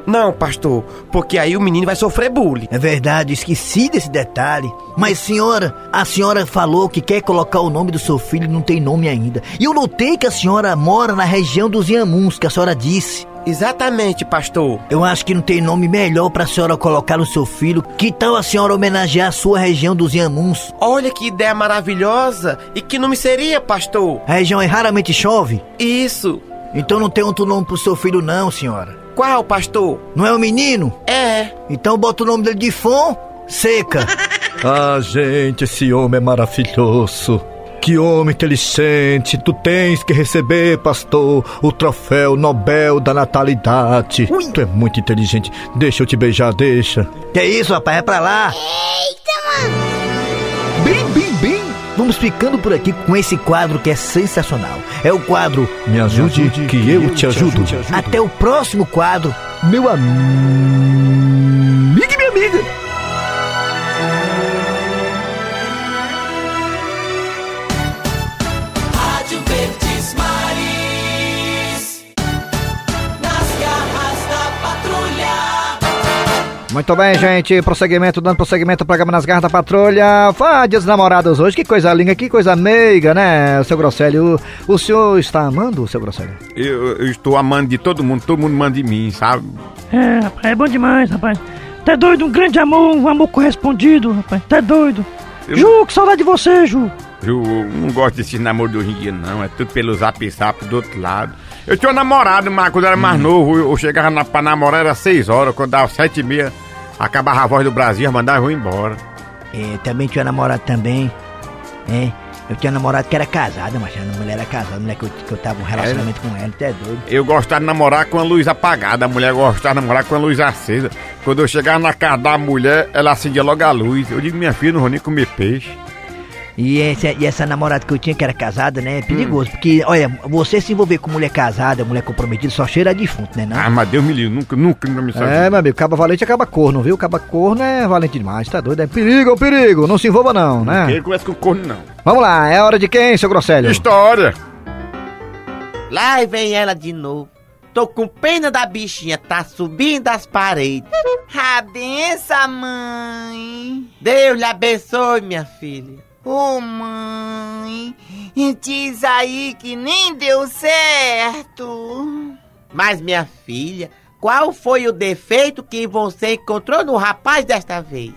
Não, 0.06 0.32
pastor, 0.32 0.82
porque 1.12 1.38
aí 1.38 1.56
o 1.56 1.60
menino 1.60 1.86
vai 1.86 1.94
sofrer 1.94 2.30
bullying. 2.30 2.66
É 2.70 2.78
verdade, 2.78 3.32
esqueci 3.32 3.88
desse 3.88 4.10
detalhe. 4.10 4.70
Mas, 4.96 5.18
senhora, 5.18 5.74
a 5.92 6.04
senhora 6.04 6.44
falou 6.44 6.88
que 6.88 7.00
quer 7.00 7.20
colocar 7.22 7.60
o 7.60 7.70
nome 7.70 7.92
do 7.92 7.98
seu 7.98 8.18
filho 8.18 8.44
e 8.44 8.48
não 8.48 8.62
tem 8.62 8.80
nome 8.80 9.08
ainda. 9.08 9.42
E 9.60 9.64
eu 9.64 9.72
notei 9.74 10.16
que 10.16 10.26
a 10.26 10.30
senhora 10.30 10.74
mora 10.74 11.14
na 11.14 11.24
região 11.24 11.68
dos 11.70 11.88
Inhamuns, 11.88 12.38
que 12.38 12.46
a 12.46 12.50
senhora 12.50 12.74
disse. 12.74 13.26
Exatamente, 13.46 14.24
pastor. 14.24 14.80
Eu 14.90 15.04
acho 15.04 15.24
que 15.24 15.34
não 15.34 15.40
tem 15.40 15.60
nome 15.60 15.88
melhor 15.88 16.30
pra 16.30 16.46
senhora 16.46 16.76
colocar 16.76 17.16
no 17.16 17.26
seu 17.26 17.46
filho. 17.46 17.82
Que 17.82 18.12
tal 18.12 18.36
a 18.36 18.42
senhora 18.42 18.74
homenagear 18.74 19.28
a 19.28 19.32
sua 19.32 19.58
região 19.58 19.94
dos 19.96 20.14
Inhamuns? 20.14 20.74
Olha 20.80 21.10
que 21.10 21.28
ideia 21.28 21.54
maravilhosa. 21.54 22.58
E 22.74 22.80
que 22.80 22.98
nome 22.98 23.16
seria, 23.16 23.60
pastor? 23.60 24.20
A 24.26 24.34
região 24.34 24.60
aí 24.60 24.66
raramente 24.66 25.12
chove? 25.12 25.62
Isso. 25.78 26.40
Então 26.74 27.00
não 27.00 27.10
tem 27.10 27.24
outro 27.24 27.44
nome 27.44 27.66
pro 27.66 27.76
seu 27.76 27.96
filho 27.96 28.22
não, 28.22 28.50
senhora. 28.50 28.96
Qual, 29.14 29.42
pastor? 29.42 29.98
Não 30.14 30.24
é 30.24 30.32
o 30.32 30.38
menino? 30.38 30.92
É. 31.06 31.48
Então 31.68 31.98
bota 31.98 32.22
o 32.22 32.26
nome 32.26 32.44
dele 32.44 32.58
de 32.58 32.70
Fon 32.70 33.16
Seca. 33.48 34.06
Ah, 34.62 35.00
gente, 35.00 35.64
esse 35.64 35.90
homem 35.90 36.18
é 36.18 36.20
maravilhoso. 36.20 37.40
Que 37.80 37.96
homem 37.96 38.34
inteligente. 38.34 39.38
Tu 39.38 39.52
tens 39.54 40.02
que 40.04 40.12
receber, 40.12 40.78
pastor, 40.78 41.44
o 41.62 41.72
troféu 41.72 42.36
Nobel 42.36 43.00
da 43.00 43.14
Natalidade. 43.14 44.28
Tu 44.52 44.60
é 44.60 44.66
muito 44.66 45.00
inteligente. 45.00 45.50
Deixa 45.76 46.02
eu 46.02 46.06
te 46.06 46.16
beijar, 46.16 46.52
deixa. 46.52 47.08
Que 47.32 47.42
isso, 47.42 47.72
rapaz? 47.72 47.98
É 47.98 48.02
pra 48.02 48.20
lá. 48.20 48.52
Bem, 50.84 51.04
bem, 51.10 51.32
bem. 51.36 51.62
Vamos 51.96 52.16
ficando 52.16 52.58
por 52.58 52.72
aqui 52.72 52.92
com 52.92 53.16
esse 53.16 53.36
quadro 53.36 53.78
que 53.78 53.90
é 53.90 53.96
sensacional. 53.96 54.78
É 55.02 55.12
o 55.12 55.20
quadro 55.20 55.68
Me 55.86 56.00
ajude, 56.00 56.50
que 56.68 56.90
eu 56.90 57.14
te 57.14 57.26
ajudo. 57.26 57.64
Até 57.92 58.20
o 58.20 58.28
próximo 58.28 58.86
quadro. 58.86 59.34
Meu 59.64 59.88
amigo 59.88 61.09
Muito 76.72 76.94
bem, 76.94 77.14
gente. 77.18 77.60
Prosseguimento, 77.62 78.20
dando 78.20 78.36
prosseguimento 78.36 78.82
ao 78.82 78.86
programa 78.86 79.10
Nas 79.10 79.24
Garras 79.24 79.42
da 79.42 79.50
Patrulha. 79.50 80.32
Fá, 80.34 80.66
dia 80.66 80.78
dos 80.78 80.86
namorados 80.86 81.40
hoje. 81.40 81.56
Que 81.56 81.64
coisa 81.64 81.92
linda, 81.92 82.14
que 82.14 82.28
coisa 82.28 82.54
meiga, 82.54 83.12
né, 83.12 83.62
seu 83.64 83.76
Grosselio? 83.76 84.38
O, 84.68 84.74
o 84.74 84.78
senhor 84.78 85.18
está 85.18 85.40
amando, 85.42 85.86
seu 85.88 86.00
Grosselio? 86.00 86.34
Eu, 86.54 86.96
eu 86.98 87.06
estou 87.10 87.36
amando 87.36 87.68
de 87.68 87.76
todo 87.78 88.04
mundo, 88.04 88.22
todo 88.24 88.38
mundo 88.38 88.54
manda 88.54 88.76
de 88.76 88.84
mim, 88.84 89.10
sabe? 89.10 89.44
É, 89.92 90.20
rapaz, 90.20 90.44
é 90.46 90.54
bom 90.54 90.66
demais, 90.66 91.10
rapaz. 91.10 91.38
Tá 91.84 91.96
doido, 91.96 92.26
um 92.26 92.30
grande 92.30 92.58
amor, 92.60 92.94
um 92.96 93.08
amor 93.08 93.28
correspondido, 93.28 94.12
rapaz. 94.12 94.40
Tá 94.48 94.60
doido. 94.60 95.04
Eu- 95.48 95.56
Ju, 95.56 95.86
que 95.86 95.92
saudade 95.92 96.18
de 96.18 96.24
você, 96.24 96.66
Ju. 96.66 96.88
Eu 97.22 97.42
não 97.74 97.90
gosto 97.92 98.16
desses 98.16 98.38
namoros 98.38 98.72
de 98.72 98.78
hoje 98.78 98.90
em 98.90 98.94
dia, 98.94 99.12
não. 99.12 99.42
É 99.42 99.48
tudo 99.48 99.72
pelo 99.72 99.92
zap 99.94 100.30
zap 100.30 100.64
do 100.66 100.76
outro 100.76 101.00
lado. 101.00 101.32
Eu 101.66 101.76
tinha 101.76 101.90
um 101.90 101.94
namorado, 101.94 102.50
mas 102.50 102.70
quando 102.70 102.84
eu 102.84 102.88
era 102.88 102.96
mais 102.96 103.20
novo, 103.20 103.56
eu 103.56 103.70
eu 103.70 103.76
chegava 103.76 104.10
na, 104.10 104.24
pra 104.24 104.42
namorar 104.42 104.80
era 104.80 104.94
seis 104.94 105.28
horas, 105.28 105.54
quando 105.54 105.70
dava 105.70 105.88
sete 105.88 106.20
e 106.20 106.22
meia, 106.22 106.52
acabava 106.98 107.42
a 107.42 107.46
voz 107.46 107.64
do 107.64 107.70
Brasil, 107.70 108.10
mandava 108.10 108.46
eu 108.46 108.50
embora. 108.50 108.96
É, 109.52 109.76
também 109.84 110.08
tinha 110.08 110.24
namorado 110.24 110.62
também. 110.64 111.10
É. 111.88 112.10
Eu 112.48 112.56
tinha 112.56 112.72
namorado 112.72 113.06
que 113.06 113.14
era 113.14 113.26
casada, 113.26 113.78
mas 113.78 113.94
a 113.96 114.18
mulher 114.18 114.32
era 114.32 114.44
casada, 114.44 114.76
a 114.76 114.80
mulher 114.80 114.96
que 114.96 115.04
eu, 115.04 115.08
que 115.08 115.32
eu 115.32 115.38
tava 115.38 115.60
um 115.60 115.64
relacionamento 115.64 116.20
com 116.20 116.36
ela, 116.36 116.46
até 116.46 116.72
doido. 116.72 117.00
Eu 117.06 117.24
gostava 117.24 117.60
de 117.60 117.66
namorar 117.66 118.06
com 118.06 118.18
a 118.18 118.24
luz 118.24 118.48
apagada, 118.48 119.04
a 119.04 119.08
mulher 119.08 119.32
gostava 119.32 119.76
de 119.76 119.80
namorar 119.82 120.04
com 120.04 120.16
a 120.16 120.18
luz 120.18 120.40
acesa. 120.40 120.90
Quando 121.22 121.42
eu 121.42 121.46
chegava 121.46 121.78
na 121.78 121.92
casa 121.92 122.16
da 122.16 122.36
mulher, 122.36 122.90
ela 122.92 123.12
acendia 123.12 123.44
logo 123.44 123.62
a 123.62 123.70
luz. 123.70 124.10
Eu 124.10 124.20
digo, 124.20 124.36
minha 124.36 124.52
filha, 124.52 124.72
não 124.72 124.80
vou 124.80 124.88
nem 124.88 124.98
comer 124.98 125.26
peixe. 125.28 125.70
E 126.62 126.78
essa, 126.82 127.12
e 127.12 127.24
essa 127.24 127.46
namorada 127.46 127.86
que 127.86 127.94
eu 127.94 127.98
tinha, 127.98 128.14
que 128.14 128.22
era 128.22 128.34
casada, 128.34 128.82
né? 128.82 128.98
É 128.98 129.02
perigoso. 129.02 129.50
Porque, 129.50 129.82
olha, 129.86 130.10
você 130.24 130.60
se 130.60 130.74
envolver 130.74 130.98
com 130.98 131.10
mulher 131.10 131.30
casada, 131.30 131.86
mulher 131.86 132.02
comprometida, 132.02 132.52
só 132.52 132.66
cheira 132.66 132.94
de 132.94 133.00
defunto, 133.00 133.38
né? 133.38 133.46
Não? 133.46 133.58
Ah, 133.58 133.70
mas 133.70 133.88
Deus 133.88 134.04
me 134.04 134.12
livre, 134.12 134.34
nunca, 134.34 134.54
nunca, 134.54 134.86
nunca 134.86 135.00
me 135.00 135.26
É, 135.26 135.48
meu 135.48 135.58
amigo, 135.58 135.74
caba 135.74 135.96
valente 135.96 136.22
acaba 136.22 136.44
corno, 136.44 136.82
viu? 136.82 136.98
Caba 136.98 137.18
corno 137.18 137.62
é 137.62 137.88
valente 137.88 138.18
demais, 138.18 138.46
tá 138.46 138.60
doido? 138.60 138.80
É 138.80 138.86
perigo, 138.86 139.32
é 139.32 139.36
perigo. 139.36 139.86
Não 139.86 139.96
se 139.96 140.08
envolva, 140.08 140.34
não, 140.34 140.62
né? 140.62 140.90
Ele 140.90 141.00
conversa 141.00 141.24
com 141.24 141.32
corno, 141.32 141.66
não. 141.66 141.78
Vamos 142.04 142.20
lá, 142.20 142.50
é 142.50 142.62
hora 142.62 142.78
de 142.78 142.88
quem, 142.88 143.16
seu 143.16 143.30
Grosselio? 143.30 143.70
História! 143.70 144.34
Lá 145.90 146.22
vem 146.26 146.52
ela 146.52 146.74
de 146.74 146.92
novo. 146.92 147.30
Tô 147.72 147.86
com 147.86 148.06
pena 148.06 148.50
da 148.50 148.66
bichinha, 148.66 149.16
tá 149.16 149.42
subindo 149.44 150.08
as 150.08 150.26
paredes. 150.26 150.90
A 151.34 151.62
benção, 151.62 152.48
mãe. 152.48 153.88
Deus 153.98 154.36
lhe 154.36 154.44
abençoe, 154.44 155.22
minha 155.22 155.46
filha. 155.46 156.09
Ô, 156.24 156.60
mãe. 156.60 157.96
Diz 158.60 159.04
aí 159.04 159.54
que 159.58 159.74
nem 159.74 160.14
deu 160.14 160.46
certo. 160.46 162.36
Mas, 162.72 163.00
minha 163.00 163.28
filha, 163.44 163.90
qual 164.20 164.52
foi 164.52 164.86
o 164.86 164.92
defeito 164.92 165.62
que 165.62 165.86
você 165.86 166.34
encontrou 166.34 166.84
no 166.84 166.96
rapaz 166.96 167.44
desta 167.44 167.80
vez? 167.80 168.14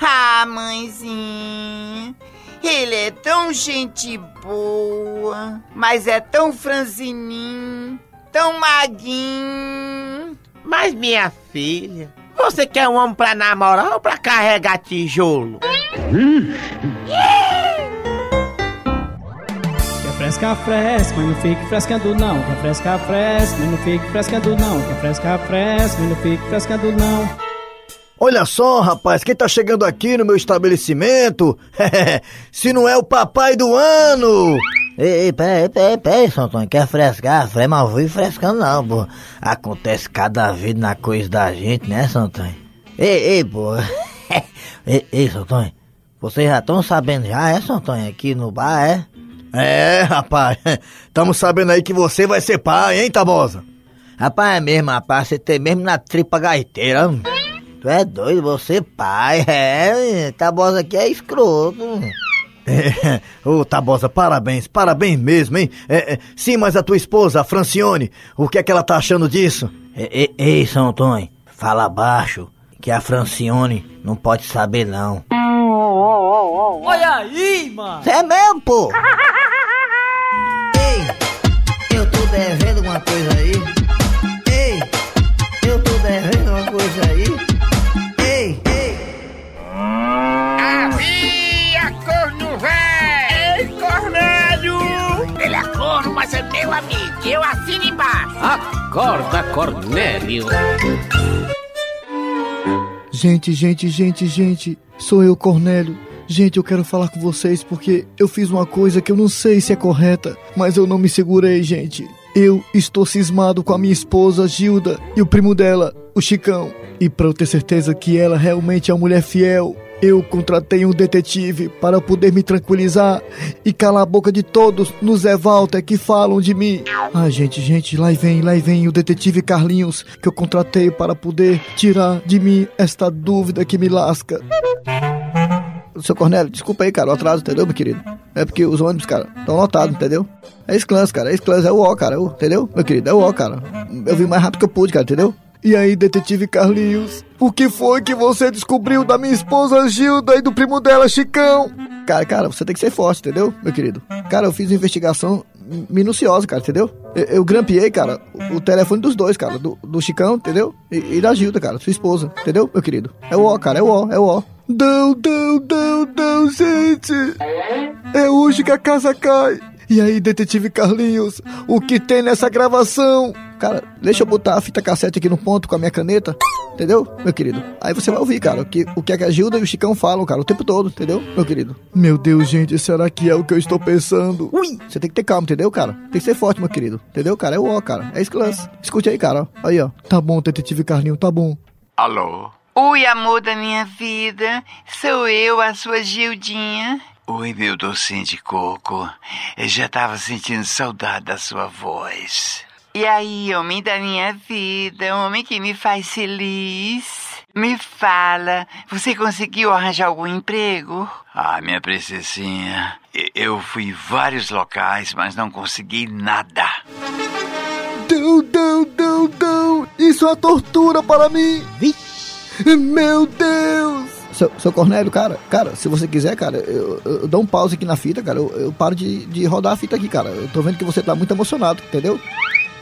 Ah, 0.00 0.44
mãezinha. 0.46 2.14
Ele 2.62 2.94
é 2.94 3.10
tão 3.10 3.52
gente 3.52 4.18
boa, 4.42 5.62
mas 5.74 6.06
é 6.08 6.20
tão 6.20 6.52
franzininho, 6.52 7.98
tão 8.32 8.58
maguinho. 8.58 10.36
Mas, 10.64 10.92
minha 10.92 11.30
filha, 11.52 12.12
você 12.38 12.66
quer 12.66 12.88
um 12.88 12.94
homem 12.94 13.14
pra 13.14 13.34
namorar 13.34 13.92
ou 13.92 14.00
pra 14.00 14.16
carregar 14.16 14.78
tijolo? 14.78 15.58
Quer 20.02 20.12
fresca, 20.16 20.56
fresca, 20.56 21.16
mas 21.16 21.26
não 21.26 21.34
fique 21.36 21.66
frescando 21.66 22.14
não. 22.14 22.42
Quer 22.42 22.56
fresca, 22.60 22.98
fresca, 22.98 23.56
mas 23.58 23.70
não 23.70 23.78
fique 23.78 24.10
frescando 24.10 24.56
não. 24.56 24.82
Quer 24.82 25.00
fresca, 25.00 25.38
fresca, 25.38 25.98
mas 26.00 26.08
não 26.08 26.16
fique 26.16 26.48
frescando 26.48 26.92
não. 26.92 27.48
Olha 28.20 28.44
só, 28.44 28.80
rapaz, 28.80 29.22
quem 29.22 29.34
tá 29.34 29.46
chegando 29.46 29.84
aqui 29.84 30.16
no 30.16 30.24
meu 30.24 30.34
estabelecimento? 30.34 31.56
Se 32.50 32.72
não 32.72 32.88
é 32.88 32.96
o 32.96 33.02
papai 33.02 33.54
do 33.54 33.74
ano! 33.74 34.58
Ei, 35.00 35.26
ei, 35.26 35.32
peraí, 35.32 35.68
peraí, 35.68 35.96
peraí, 35.96 36.28
São 36.28 36.46
Antônio, 36.46 36.68
quer 36.68 36.84
frescar? 36.88 37.48
Fre, 37.48 37.68
mas 37.68 37.88
vou 37.88 38.00
ir 38.00 38.08
frescando 38.08 38.58
não, 38.58 38.84
pô. 38.84 39.06
Acontece 39.40 40.10
cada 40.10 40.50
vez 40.50 40.74
na 40.74 40.96
coisa 40.96 41.28
da 41.28 41.54
gente, 41.54 41.88
né, 41.88 42.08
São 42.08 42.24
Antônio? 42.24 42.56
Ei, 42.98 43.36
ei, 43.36 43.44
pô. 43.44 43.76
ei, 44.84 45.06
ei, 45.12 45.30
São 45.30 45.42
Antônio, 45.42 45.70
vocês 46.20 46.48
já 46.48 46.58
estão 46.58 46.82
sabendo 46.82 47.28
já, 47.28 47.48
é, 47.48 47.60
São 47.60 47.76
Antônio, 47.76 48.08
aqui 48.08 48.34
no 48.34 48.50
bar, 48.50 48.88
é? 48.88 49.06
É, 49.52 50.02
rapaz, 50.02 50.58
estamos 51.06 51.36
sabendo 51.36 51.70
aí 51.70 51.80
que 51.80 51.92
você 51.92 52.26
vai 52.26 52.40
ser 52.40 52.58
pai, 52.58 53.00
hein, 53.00 53.08
Tabosa? 53.08 53.62
Rapaz, 54.18 54.56
é 54.56 54.60
mesmo, 54.60 54.90
rapaz, 54.90 55.28
você 55.28 55.38
tem 55.38 55.60
mesmo 55.60 55.84
na 55.84 55.96
tripa 55.96 56.40
gaiteira. 56.40 57.08
Tu 57.80 57.88
é 57.88 58.04
doido, 58.04 58.42
você 58.42 58.82
pai, 58.82 59.44
é, 59.46 60.32
Tabosa 60.32 60.80
aqui 60.80 60.96
é 60.96 61.08
escroto. 61.08 62.00
É, 62.68 63.20
ô 63.48 63.64
Tabosa, 63.64 64.08
parabéns, 64.08 64.66
parabéns 64.66 65.18
mesmo, 65.18 65.56
hein? 65.56 65.70
É, 65.88 66.14
é, 66.14 66.18
sim, 66.36 66.58
mas 66.58 66.76
a 66.76 66.82
tua 66.82 66.96
esposa, 66.96 67.40
a 67.40 67.44
Francione, 67.44 68.12
o 68.36 68.46
que 68.48 68.58
é 68.58 68.62
que 68.62 68.70
ela 68.70 68.82
tá 68.82 68.96
achando 68.96 69.26
disso? 69.28 69.70
Ei, 69.96 70.34
ei, 70.36 70.66
São 70.66 70.88
Antônio, 70.88 71.28
fala 71.46 71.88
baixo, 71.88 72.48
que 72.80 72.90
a 72.90 73.00
Francione 73.00 74.00
não 74.04 74.14
pode 74.14 74.44
saber 74.44 74.84
não. 74.86 75.24
Olha 75.30 77.16
aí, 77.16 77.70
mano. 77.74 78.04
Cê 78.04 78.10
é 78.10 78.22
mesmo, 78.22 78.60
pô? 78.60 78.92
Ei, 80.78 81.98
eu 81.98 82.10
tô 82.10 82.18
devendo 82.26 82.78
alguma 82.78 83.00
coisa 83.00 83.32
aí? 83.34 83.77
É 96.36 96.42
meu 96.50 96.72
amigo. 96.72 96.98
Eu 97.24 97.42
assino 97.42 97.84
embaixo. 97.84 98.36
Acorda, 98.38 99.42
Cornélio. 99.54 100.46
Gente, 103.10 103.52
gente, 103.52 103.88
gente, 103.88 104.26
gente, 104.26 104.78
sou 104.98 105.22
eu, 105.24 105.34
Cornélio. 105.34 105.96
Gente, 106.26 106.58
eu 106.58 106.62
quero 106.62 106.84
falar 106.84 107.08
com 107.08 107.18
vocês 107.18 107.64
porque 107.64 108.06
eu 108.18 108.28
fiz 108.28 108.50
uma 108.50 108.66
coisa 108.66 109.00
que 109.00 109.10
eu 109.10 109.16
não 109.16 109.28
sei 109.28 109.60
se 109.60 109.72
é 109.72 109.76
correta, 109.76 110.36
mas 110.54 110.76
eu 110.76 110.86
não 110.86 110.98
me 110.98 111.08
segurei, 111.08 111.62
gente. 111.62 112.06
Eu 112.34 112.62
estou 112.74 113.06
cismado 113.06 113.64
com 113.64 113.72
a 113.72 113.78
minha 113.78 113.92
esposa 113.92 114.46
Gilda 114.46 115.00
e 115.16 115.22
o 115.22 115.26
primo 115.26 115.54
dela, 115.54 115.94
o 116.14 116.20
Chicão. 116.20 116.70
E 117.00 117.08
para 117.08 117.26
eu 117.26 117.32
ter 117.32 117.46
certeza 117.46 117.94
que 117.94 118.18
ela 118.18 118.36
realmente 118.36 118.90
é 118.90 118.94
uma 118.94 119.00
mulher 119.00 119.22
fiel, 119.22 119.74
eu 120.00 120.22
contratei 120.22 120.86
um 120.86 120.90
detetive 120.90 121.68
para 121.68 122.00
poder 122.00 122.32
me 122.32 122.42
tranquilizar 122.42 123.22
e 123.64 123.72
calar 123.72 124.02
a 124.02 124.06
boca 124.06 124.30
de 124.30 124.42
todos 124.42 124.92
no 125.02 125.16
Zé 125.16 125.36
Walter 125.36 125.82
que 125.82 125.96
falam 125.96 126.40
de 126.40 126.54
mim. 126.54 126.82
Ah, 127.12 127.28
gente, 127.28 127.60
gente, 127.60 127.96
lá 127.96 128.10
vem, 128.12 128.40
lá 128.40 128.54
vem 128.54 128.86
o 128.86 128.92
detetive 128.92 129.42
Carlinhos 129.42 130.04
que 130.22 130.28
eu 130.28 130.32
contratei 130.32 130.90
para 130.90 131.14
poder 131.14 131.60
tirar 131.76 132.20
de 132.24 132.38
mim 132.38 132.66
esta 132.76 133.10
dúvida 133.10 133.64
que 133.64 133.78
me 133.78 133.88
lasca. 133.88 134.40
Seu 136.00 136.14
Cornélio, 136.14 136.50
desculpa 136.50 136.84
aí, 136.84 136.92
cara, 136.92 137.10
o 137.10 137.12
atraso, 137.12 137.42
entendeu, 137.42 137.66
meu 137.66 137.74
querido? 137.74 138.00
É 138.34 138.44
porque 138.44 138.64
os 138.64 138.80
ônibus, 138.80 139.04
cara, 139.04 139.26
estão 139.36 139.56
lotados, 139.56 139.96
entendeu? 139.96 140.24
É 140.66 140.76
Sclans, 140.76 141.10
cara, 141.10 141.30
é 141.30 141.34
Sclans, 141.34 141.64
é 141.64 141.72
o 141.72 141.80
O, 141.80 141.96
cara, 141.96 142.16
entendeu, 142.16 142.68
meu 142.72 142.84
querido? 142.84 143.10
É 143.10 143.12
o 143.12 143.26
O, 143.26 143.32
cara. 143.32 143.60
Eu 144.06 144.14
vim 144.14 144.26
mais 144.26 144.40
rápido 144.40 144.60
que 144.60 144.64
eu 144.64 144.68
pude, 144.68 144.92
cara, 144.92 145.02
entendeu? 145.02 145.34
E 145.62 145.74
aí, 145.74 145.96
detetive 145.96 146.46
Carlinhos, 146.46 147.24
o 147.38 147.50
que 147.50 147.68
foi 147.68 148.00
que 148.00 148.14
você 148.14 148.50
descobriu 148.50 149.04
da 149.04 149.18
minha 149.18 149.32
esposa 149.32 149.88
Gilda 149.88 150.36
e 150.36 150.40
do 150.42 150.52
primo 150.52 150.80
dela, 150.80 151.08
Chicão? 151.08 151.70
Cara, 152.06 152.24
cara, 152.24 152.48
você 152.48 152.64
tem 152.64 152.74
que 152.74 152.80
ser 152.80 152.90
forte, 152.90 153.20
entendeu, 153.20 153.52
meu 153.62 153.72
querido? 153.72 154.00
Cara, 154.30 154.46
eu 154.46 154.52
fiz 154.52 154.70
uma 154.70 154.76
investigação 154.76 155.44
minuciosa, 155.90 156.46
cara, 156.46 156.62
entendeu? 156.62 156.90
Eu, 157.14 157.24
eu 157.24 157.44
grampeei, 157.44 157.90
cara, 157.90 158.20
o, 158.54 158.60
telefone 158.60 159.02
dos 159.02 159.16
dois, 159.16 159.36
cara, 159.36 159.58
do, 159.58 159.76
do 159.82 160.00
Chicão, 160.00 160.36
entendeu? 160.36 160.74
E, 160.90 161.16
e 161.16 161.20
da 161.20 161.34
Gilda, 161.34 161.60
cara, 161.60 161.78
sua 161.78 161.90
esposa, 161.90 162.32
entendeu, 162.40 162.70
meu 162.72 162.82
querido? 162.82 163.10
É 163.30 163.36
o 163.36 163.44
O, 163.44 163.58
cara, 163.58 163.80
é 163.80 163.82
o 163.82 163.88
O, 163.88 164.12
é 164.12 164.18
o 164.18 164.38
O. 164.38 164.44
Não, 164.68 165.14
não, 165.14 165.60
não, 165.68 166.06
não, 166.16 166.50
gente! 166.50 167.12
É 168.14 168.30
hoje 168.30 168.62
que 168.62 168.70
a 168.70 168.78
casa 168.78 169.14
cai! 169.14 169.58
E 169.90 170.00
aí, 170.00 170.20
detetive 170.20 170.68
Carlinhos, 170.68 171.40
o 171.66 171.80
que 171.80 171.98
tem 171.98 172.22
nessa 172.22 172.48
gravação? 172.50 173.32
Cara, 173.58 173.82
deixa 174.00 174.22
eu 174.22 174.26
botar 174.26 174.54
a 174.56 174.60
fita 174.60 174.80
cassete 174.80 175.18
aqui 175.18 175.28
no 175.28 175.36
ponto 175.36 175.66
com 175.68 175.74
a 175.74 175.78
minha 175.78 175.90
caneta, 175.90 176.36
entendeu, 176.74 177.06
meu 177.24 177.32
querido? 177.32 177.62
Aí 177.80 177.92
você 177.92 178.10
vai 178.10 178.20
ouvir, 178.20 178.38
cara, 178.38 178.62
o 178.62 178.64
que, 178.64 178.86
o 178.94 179.02
que 179.02 179.12
é 179.12 179.18
que 179.18 179.24
a 179.24 179.30
Gilda 179.30 179.58
e 179.58 179.62
o 179.62 179.66
Chicão 179.66 179.94
falam, 179.96 180.24
cara, 180.24 180.40
o 180.40 180.44
tempo 180.44 180.62
todo, 180.64 180.88
entendeu, 180.88 181.20
meu 181.20 181.44
querido? 181.44 181.74
Meu 181.94 182.16
Deus, 182.16 182.48
gente, 182.48 182.78
será 182.78 183.10
que 183.10 183.28
é 183.28 183.34
o 183.34 183.42
que 183.42 183.52
eu 183.52 183.58
estou 183.58 183.78
pensando? 183.78 184.48
Ui! 184.52 184.78
Você 184.88 185.00
tem 185.00 185.10
que 185.10 185.14
ter 185.14 185.24
calma, 185.24 185.42
entendeu, 185.44 185.70
cara? 185.72 185.92
Tem 185.92 186.12
que 186.12 186.20
ser 186.20 186.34
forte, 186.34 186.60
meu 186.60 186.68
querido, 186.68 187.00
entendeu, 187.08 187.36
cara? 187.36 187.56
É 187.56 187.58
o 187.58 187.64
O, 187.76 187.82
cara, 187.82 188.12
é 188.14 188.20
Sclans. 188.22 188.68
Escute 188.80 189.08
aí, 189.08 189.18
cara, 189.18 189.42
ó. 189.42 189.66
aí, 189.68 189.80
ó. 189.80 189.88
Tá 190.08 190.20
bom, 190.20 190.40
detetive 190.40 190.84
Carlinhos, 190.84 191.18
tá 191.18 191.30
bom. 191.30 191.56
Alô? 191.96 192.50
Oi, 192.76 193.04
amor 193.06 193.40
da 193.40 193.56
minha 193.56 193.84
vida. 193.84 194.62
Sou 195.00 195.26
eu, 195.26 195.60
a 195.60 195.74
sua 195.74 196.00
Gildinha. 196.04 197.00
Oi, 197.26 197.52
meu 197.52 197.76
docinho 197.76 198.24
de 198.24 198.40
coco. 198.40 199.10
Eu 199.56 199.66
já 199.66 199.88
tava 199.88 200.16
sentindo 200.16 200.64
saudade 200.64 201.24
da 201.24 201.36
sua 201.36 201.66
voz. 201.66 202.67
E 202.98 203.06
aí, 203.06 203.54
homem 203.54 203.80
da 203.80 203.96
minha 204.00 204.32
vida, 204.32 205.14
homem 205.14 205.44
que 205.44 205.60
me 205.60 205.72
faz 205.72 206.08
feliz. 206.08 207.04
Me 207.54 207.78
fala, 207.78 208.66
você 208.90 209.14
conseguiu 209.14 209.72
arranjar 209.72 210.08
algum 210.08 210.26
emprego? 210.26 211.08
Ah, 211.32 211.60
minha 211.62 211.80
princesinha, 211.80 212.98
eu 213.36 213.60
fui 213.60 213.84
em 213.84 213.92
vários 213.92 214.50
locais, 214.50 215.14
mas 215.14 215.36
não 215.36 215.48
consegui 215.48 216.08
nada. 216.08 216.66
Não, 218.10 218.42
não, 218.42 218.88
não, 218.98 219.30
não! 219.40 219.88
Isso 219.96 220.24
é 220.24 220.30
uma 220.30 220.36
tortura 220.36 221.00
para 221.00 221.28
mim! 221.28 221.64
Meu 222.66 223.26
Deus! 223.26 224.10
Seu, 224.32 224.50
seu 224.58 224.72
Cornélio, 224.72 225.12
cara, 225.12 225.38
cara, 225.48 225.76
se 225.76 225.86
você 225.86 226.08
quiser, 226.08 226.34
cara, 226.34 226.56
eu, 226.56 227.00
eu, 227.04 227.20
eu 227.20 227.28
dou 227.28 227.42
um 227.42 227.46
pause 227.46 227.76
aqui 227.76 227.84
na 227.84 227.94
fita, 227.94 228.24
cara. 228.24 228.40
Eu, 228.40 228.48
eu 228.56 228.72
paro 228.72 228.96
de, 228.96 229.24
de 229.26 229.44
rodar 229.46 229.74
a 229.74 229.76
fita 229.76 229.94
aqui, 229.94 230.08
cara. 230.08 230.30
Eu 230.30 230.48
tô 230.48 230.62
vendo 230.62 230.78
que 230.78 230.84
você 230.84 231.00
tá 231.00 231.14
muito 231.14 231.32
emocionado, 231.32 231.80
entendeu? 231.86 232.20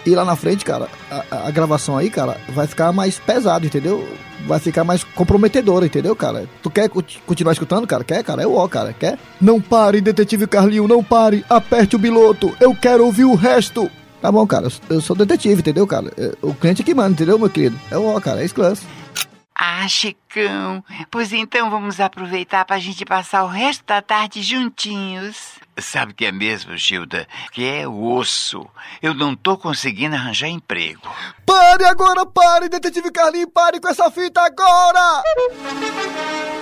E 0.06 0.14
lá 0.14 0.24
na 0.24 0.36
frente, 0.36 0.64
cara, 0.64 0.88
a, 1.10 1.24
a- 1.30 1.48
a 1.48 1.50
gravação 1.50 1.98
aí, 1.98 2.08
cara, 2.08 2.40
vai 2.50 2.66
ficar 2.66 2.92
mais 2.92 3.18
pesado, 3.18 3.66
entendeu? 3.66 4.06
Vai 4.46 4.60
ficar 4.60 4.84
mais 4.84 5.02
comprometedora, 5.02 5.86
entendeu, 5.86 6.14
cara? 6.14 6.48
Tu 6.62 6.70
quer 6.70 6.88
conti- 6.88 7.20
continuar 7.26 7.52
escutando, 7.52 7.86
cara? 7.86 8.04
Quer, 8.04 8.22
cara? 8.22 8.42
É 8.42 8.46
o 8.46 8.54
ó, 8.54 8.68
cara. 8.68 8.92
Quer? 8.92 9.18
Não 9.40 9.60
pare, 9.60 10.00
detetive 10.00 10.46
Carlinho, 10.46 10.86
não 10.86 11.02
pare! 11.02 11.44
Aperte 11.50 11.96
o 11.96 11.98
biloto! 11.98 12.54
Eu 12.60 12.74
quero 12.74 13.04
ouvir 13.04 13.24
o 13.24 13.34
resto! 13.34 13.90
Tá 14.22 14.30
bom, 14.30 14.46
cara. 14.46 14.68
Eu, 14.88 15.00
sou 15.00 15.16
detetive, 15.16 15.60
entendeu, 15.60 15.86
cara? 15.86 16.12
É, 16.16 16.32
O 16.40 16.54
cliente 16.54 16.84
que 16.84 16.94
manda, 16.94 17.10
entendeu, 17.12 17.38
meu 17.38 17.50
querido? 17.50 17.78
É 17.90 17.98
o 17.98 18.04
ó, 18.06 18.20
cara. 18.20 18.42
É 18.42 18.44
Sclans. 18.44 18.80
Ah, 19.58 19.88
Chicão, 19.88 20.84
pois 21.10 21.32
então 21.32 21.70
vamos 21.70 21.98
aproveitar 21.98 22.64
pra 22.64 22.78
gente 22.78 23.04
passar 23.06 23.42
o 23.44 23.48
resto 23.48 23.82
da 23.86 24.00
tarde 24.02 24.42
juntinhos. 24.42 25.55
Sabe 25.78 26.12
o 26.12 26.14
que 26.14 26.24
é 26.24 26.32
mesmo, 26.32 26.74
Gilda? 26.76 27.26
Que 27.52 27.64
é 27.64 27.86
osso. 27.86 28.66
Eu 29.02 29.12
não 29.12 29.36
tô 29.36 29.58
conseguindo 29.58 30.14
arranjar 30.16 30.48
emprego. 30.48 31.02
Pare 31.44 31.84
agora, 31.84 32.24
pare, 32.24 32.68
detetive 32.68 33.10
Carlinho, 33.10 33.46
pare 33.48 33.78
com 33.78 33.88
essa 33.88 34.10
fita 34.10 34.40
agora! 34.40 35.22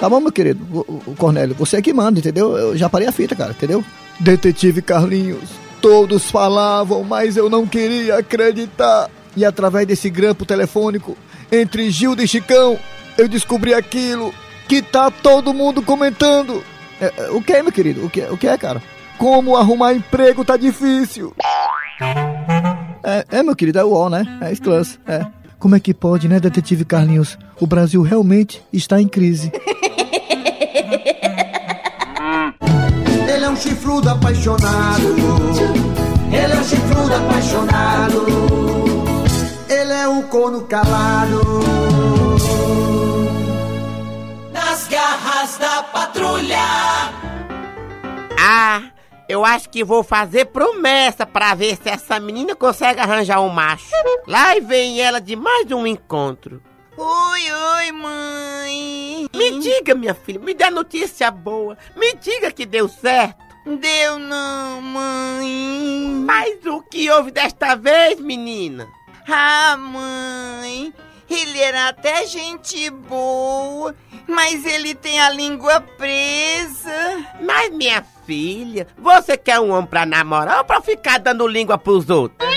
Tá 0.00 0.08
bom, 0.10 0.20
meu 0.20 0.32
querido? 0.32 0.64
O, 0.72 1.10
o- 1.12 1.16
Cornélio, 1.16 1.54
você 1.54 1.76
é 1.76 1.82
que 1.82 1.92
manda, 1.92 2.18
entendeu? 2.18 2.56
Eu 2.56 2.76
já 2.76 2.88
parei 2.90 3.06
a 3.06 3.12
fita, 3.12 3.36
cara, 3.36 3.52
entendeu? 3.52 3.84
Detetive 4.18 4.82
Carlinhos, 4.82 5.48
todos 5.80 6.28
falavam, 6.30 7.04
mas 7.04 7.36
eu 7.36 7.48
não 7.48 7.66
queria 7.66 8.18
acreditar. 8.18 9.08
E 9.36 9.44
através 9.44 9.86
desse 9.86 10.10
grampo 10.10 10.44
telefônico, 10.44 11.16
entre 11.52 11.88
Gilda 11.90 12.22
e 12.22 12.28
Chicão, 12.28 12.78
eu 13.16 13.28
descobri 13.28 13.74
aquilo 13.74 14.34
que 14.68 14.82
tá 14.82 15.08
todo 15.10 15.54
mundo 15.54 15.82
comentando. 15.82 16.64
É, 17.00 17.12
é, 17.16 17.30
o 17.30 17.40
que 17.40 17.52
é, 17.52 17.62
meu 17.62 17.72
querido? 17.72 18.04
O 18.06 18.10
que, 18.10 18.20
o 18.22 18.36
que 18.36 18.46
é, 18.48 18.56
cara? 18.58 18.82
Como 19.18 19.56
arrumar 19.56 19.94
emprego 19.94 20.44
tá 20.44 20.56
difícil. 20.56 21.34
É, 23.02 23.24
é, 23.30 23.42
meu 23.42 23.54
querido, 23.54 23.78
é 23.78 23.84
o 23.84 23.92
ó, 23.92 24.08
né? 24.08 24.24
É 24.40 24.52
Sclans, 24.52 24.98
é. 25.06 25.24
Como 25.58 25.74
é 25.76 25.80
que 25.80 25.94
pode, 25.94 26.28
né, 26.28 26.38
detetive 26.40 26.84
Carlinhos? 26.84 27.38
O 27.60 27.66
Brasil 27.66 28.02
realmente 28.02 28.62
está 28.72 29.00
em 29.00 29.08
crise. 29.08 29.50
Ele 33.26 33.44
é 33.44 33.48
um 33.48 33.56
chifrudo 33.56 34.10
apaixonado. 34.10 35.16
Ele 36.30 36.52
é 36.52 36.56
um 36.56 36.64
chifrudo 36.64 37.14
apaixonado. 37.14 38.26
Ele 39.68 39.92
é 39.92 40.08
um 40.08 40.22
corno 40.22 40.62
calado. 40.62 41.40
Nas 44.52 44.86
garras 44.88 45.56
da 45.58 45.82
patrulha. 45.84 46.58
Ah, 48.38 48.82
eu 49.28 49.44
acho 49.44 49.70
que 49.70 49.84
vou 49.84 50.02
fazer 50.02 50.46
promessa 50.46 51.24
pra 51.24 51.54
ver 51.54 51.76
se 51.76 51.88
essa 51.88 52.20
menina 52.20 52.54
consegue 52.54 53.00
arranjar 53.00 53.40
um 53.40 53.48
macho. 53.48 53.90
Lá 54.26 54.54
vem 54.60 55.00
ela 55.00 55.20
de 55.20 55.34
mais 55.34 55.70
um 55.72 55.86
encontro. 55.86 56.62
Oi, 56.96 57.42
oi, 57.52 57.92
mãe. 57.92 59.26
Me 59.34 59.58
diga, 59.58 59.94
minha 59.94 60.14
filha, 60.14 60.38
me 60.38 60.54
dê 60.54 60.70
notícia 60.70 61.30
boa. 61.30 61.76
Me 61.96 62.14
diga 62.14 62.52
que 62.52 62.64
deu 62.64 62.88
certo. 62.88 63.42
Deu 63.66 64.18
não, 64.18 64.80
mãe. 64.80 66.22
Mas 66.24 66.64
o 66.66 66.82
que 66.82 67.10
houve 67.10 67.30
desta 67.30 67.74
vez, 67.74 68.20
menina? 68.20 68.86
Ah, 69.26 69.76
mãe, 69.76 70.92
ele 71.28 71.58
era 71.58 71.88
até 71.88 72.26
gente 72.26 72.90
boa, 72.90 73.94
mas 74.28 74.66
ele 74.66 74.94
tem 74.94 75.18
a 75.18 75.30
língua 75.30 75.80
presa. 75.80 77.26
Mas, 77.40 77.70
minha 77.70 78.02
filha, 78.26 78.86
você 78.98 79.36
quer 79.36 79.60
um 79.60 79.70
homem 79.70 79.86
pra 79.86 80.06
namorar 80.06 80.58
ou 80.58 80.64
pra 80.64 80.80
ficar 80.80 81.18
dando 81.18 81.46
língua 81.46 81.78
pros 81.78 82.08
outros? 82.10 82.48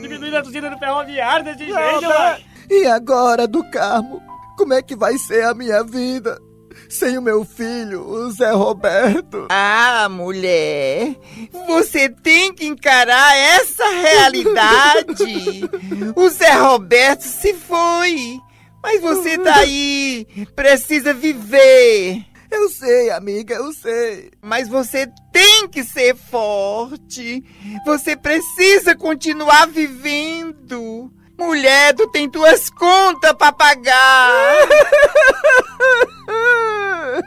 Diminuindo 0.00 0.36
a 0.36 0.42
torcida 0.42 0.70
do 0.70 0.78
ferroviário 0.78 1.44
desse 1.44 1.66
jeito, 1.66 2.02
mano. 2.02 2.38
E 2.70 2.86
agora, 2.86 3.46
do 3.46 3.62
Carmo? 3.70 4.22
Como 4.56 4.72
é 4.74 4.82
que 4.82 4.96
vai 4.96 5.18
ser 5.18 5.44
a 5.44 5.54
minha 5.54 5.82
vida? 5.82 6.38
Sem 6.92 7.16
o 7.16 7.22
meu 7.22 7.42
filho, 7.42 8.06
o 8.06 8.30
Zé 8.30 8.50
Roberto. 8.50 9.46
Ah, 9.48 10.08
mulher, 10.10 11.16
você 11.66 12.10
tem 12.10 12.52
que 12.52 12.66
encarar 12.66 13.34
essa 13.34 13.88
realidade. 13.88 15.70
O 16.14 16.28
Zé 16.28 16.52
Roberto 16.52 17.22
se 17.22 17.54
foi, 17.54 18.38
mas 18.82 19.00
você 19.00 19.38
tá 19.38 19.56
aí, 19.56 20.26
precisa 20.54 21.14
viver. 21.14 22.26
Eu 22.50 22.68
sei, 22.68 23.10
amiga, 23.10 23.54
eu 23.54 23.72
sei. 23.72 24.30
Mas 24.42 24.68
você 24.68 25.08
tem 25.32 25.66
que 25.68 25.82
ser 25.82 26.14
forte. 26.14 27.42
Você 27.86 28.14
precisa 28.14 28.94
continuar 28.94 29.66
vivendo. 29.66 31.10
Mulher, 31.38 31.94
tu 31.94 32.06
tem 32.08 32.30
tuas 32.30 32.68
contas 32.68 33.32
pra 33.32 33.50
pagar. 33.50 34.58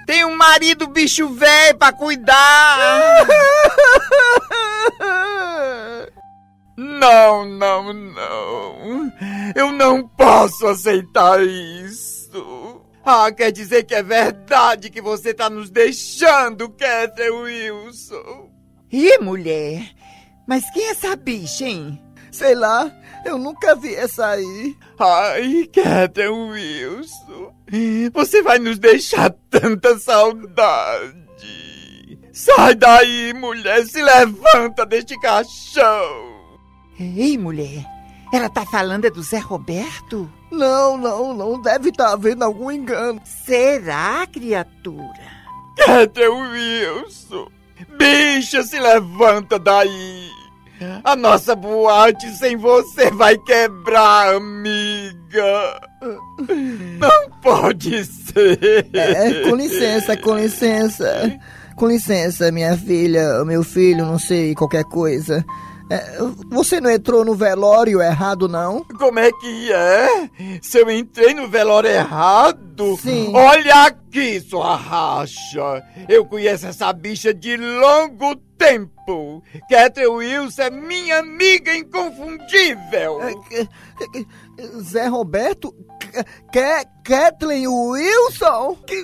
Tem 0.05 0.25
um 0.25 0.35
marido 0.35 0.87
bicho 0.87 1.29
velho 1.29 1.77
pra 1.77 1.91
cuidar. 1.91 3.27
Não, 6.77 7.45
não, 7.45 7.93
não. 7.93 9.11
Eu 9.55 9.71
não 9.71 10.07
posso 10.07 10.67
aceitar 10.67 11.41
isso. 11.41 12.81
Ah, 13.05 13.31
quer 13.31 13.51
dizer 13.51 13.83
que 13.83 13.95
é 13.95 14.03
verdade 14.03 14.89
que 14.89 15.01
você 15.01 15.33
tá 15.33 15.49
nos 15.49 15.69
deixando, 15.69 16.69
Catherine 16.69 17.71
Wilson. 17.71 18.49
Ih, 18.91 19.19
mulher, 19.19 19.91
mas 20.47 20.69
quem 20.71 20.87
é 20.87 20.89
essa 20.89 21.15
bicha, 21.15 21.65
hein? 21.65 22.01
Sei 22.35 22.53
lá, 22.53 22.91
eu 23.23 23.37
nunca 23.37 23.73
vi 23.75 23.95
essa 23.95 24.27
aí. 24.27 24.75
Ai, 24.99 25.69
Catherine 25.73 26.51
Wilson, 26.51 27.53
você 28.11 28.41
vai 28.41 28.59
nos 28.59 28.77
deixar 28.77 29.33
tanta 29.49 29.97
saudade. 29.97 31.15
Sai 32.33 32.75
daí, 32.75 33.33
mulher, 33.33 33.85
se 33.85 34.03
levanta 34.03 34.85
deste 34.85 35.17
caixão. 35.21 36.35
Ei, 36.99 37.37
mulher, 37.37 37.85
ela 38.33 38.49
tá 38.49 38.65
falando 38.65 39.05
é 39.05 39.09
do 39.09 39.23
Zé 39.23 39.39
Roberto? 39.39 40.29
Não, 40.51 40.97
não, 40.97 41.33
não 41.33 41.61
deve 41.61 41.87
estar 41.87 42.11
havendo 42.11 42.43
algum 42.43 42.69
engano. 42.69 43.21
Será, 43.23 44.27
criatura? 44.27 45.35
Catherine 45.77 46.49
Wilson, 46.49 47.47
bicha, 47.97 48.61
se 48.61 48.77
levanta 48.77 49.57
daí. 49.57 50.34
A 51.03 51.15
nossa 51.15 51.55
boate 51.55 52.29
sem 52.37 52.57
você 52.57 53.09
vai 53.11 53.37
quebrar, 53.37 54.35
amiga. 54.35 55.79
Não 56.99 57.29
pode 57.41 58.03
ser. 58.03 58.89
É, 58.93 59.49
com 59.49 59.55
licença, 59.55 60.17
com 60.17 60.37
licença. 60.37 61.39
Com 61.75 61.87
licença, 61.87 62.51
minha 62.51 62.77
filha, 62.77 63.43
meu 63.45 63.63
filho, 63.63 64.05
não 64.05 64.17
sei, 64.19 64.55
qualquer 64.55 64.83
coisa. 64.85 65.45
É, 65.89 66.17
você 66.49 66.81
não 66.81 66.89
entrou 66.89 67.23
no 67.23 67.35
velório 67.35 68.01
errado, 68.01 68.47
não? 68.47 68.83
Como 68.97 69.19
é 69.19 69.31
que 69.31 69.71
é? 69.71 70.29
Se 70.61 70.79
eu 70.79 70.89
entrei 70.89 71.33
no 71.33 71.47
velório 71.47 71.89
errado? 71.89 72.74
Sim. 73.01 73.31
Olha 73.33 73.85
aqui, 73.85 74.39
sua 74.41 74.75
racha. 74.75 75.83
Eu 76.09 76.25
conheço 76.25 76.67
essa 76.67 76.91
bicha 76.93 77.33
de 77.33 77.55
longo 77.57 78.35
tempo. 78.57 79.43
Catherine 79.69 80.07
Wilson 80.15 80.61
é 80.63 80.69
minha 80.69 81.19
amiga 81.19 81.73
inconfundível. 81.75 83.19
Zé 84.81 85.07
Roberto? 85.07 85.73
Ke- 86.51 86.87
Kathleen 87.03 87.67
Wilson? 87.67 88.75
Que, 88.87 89.03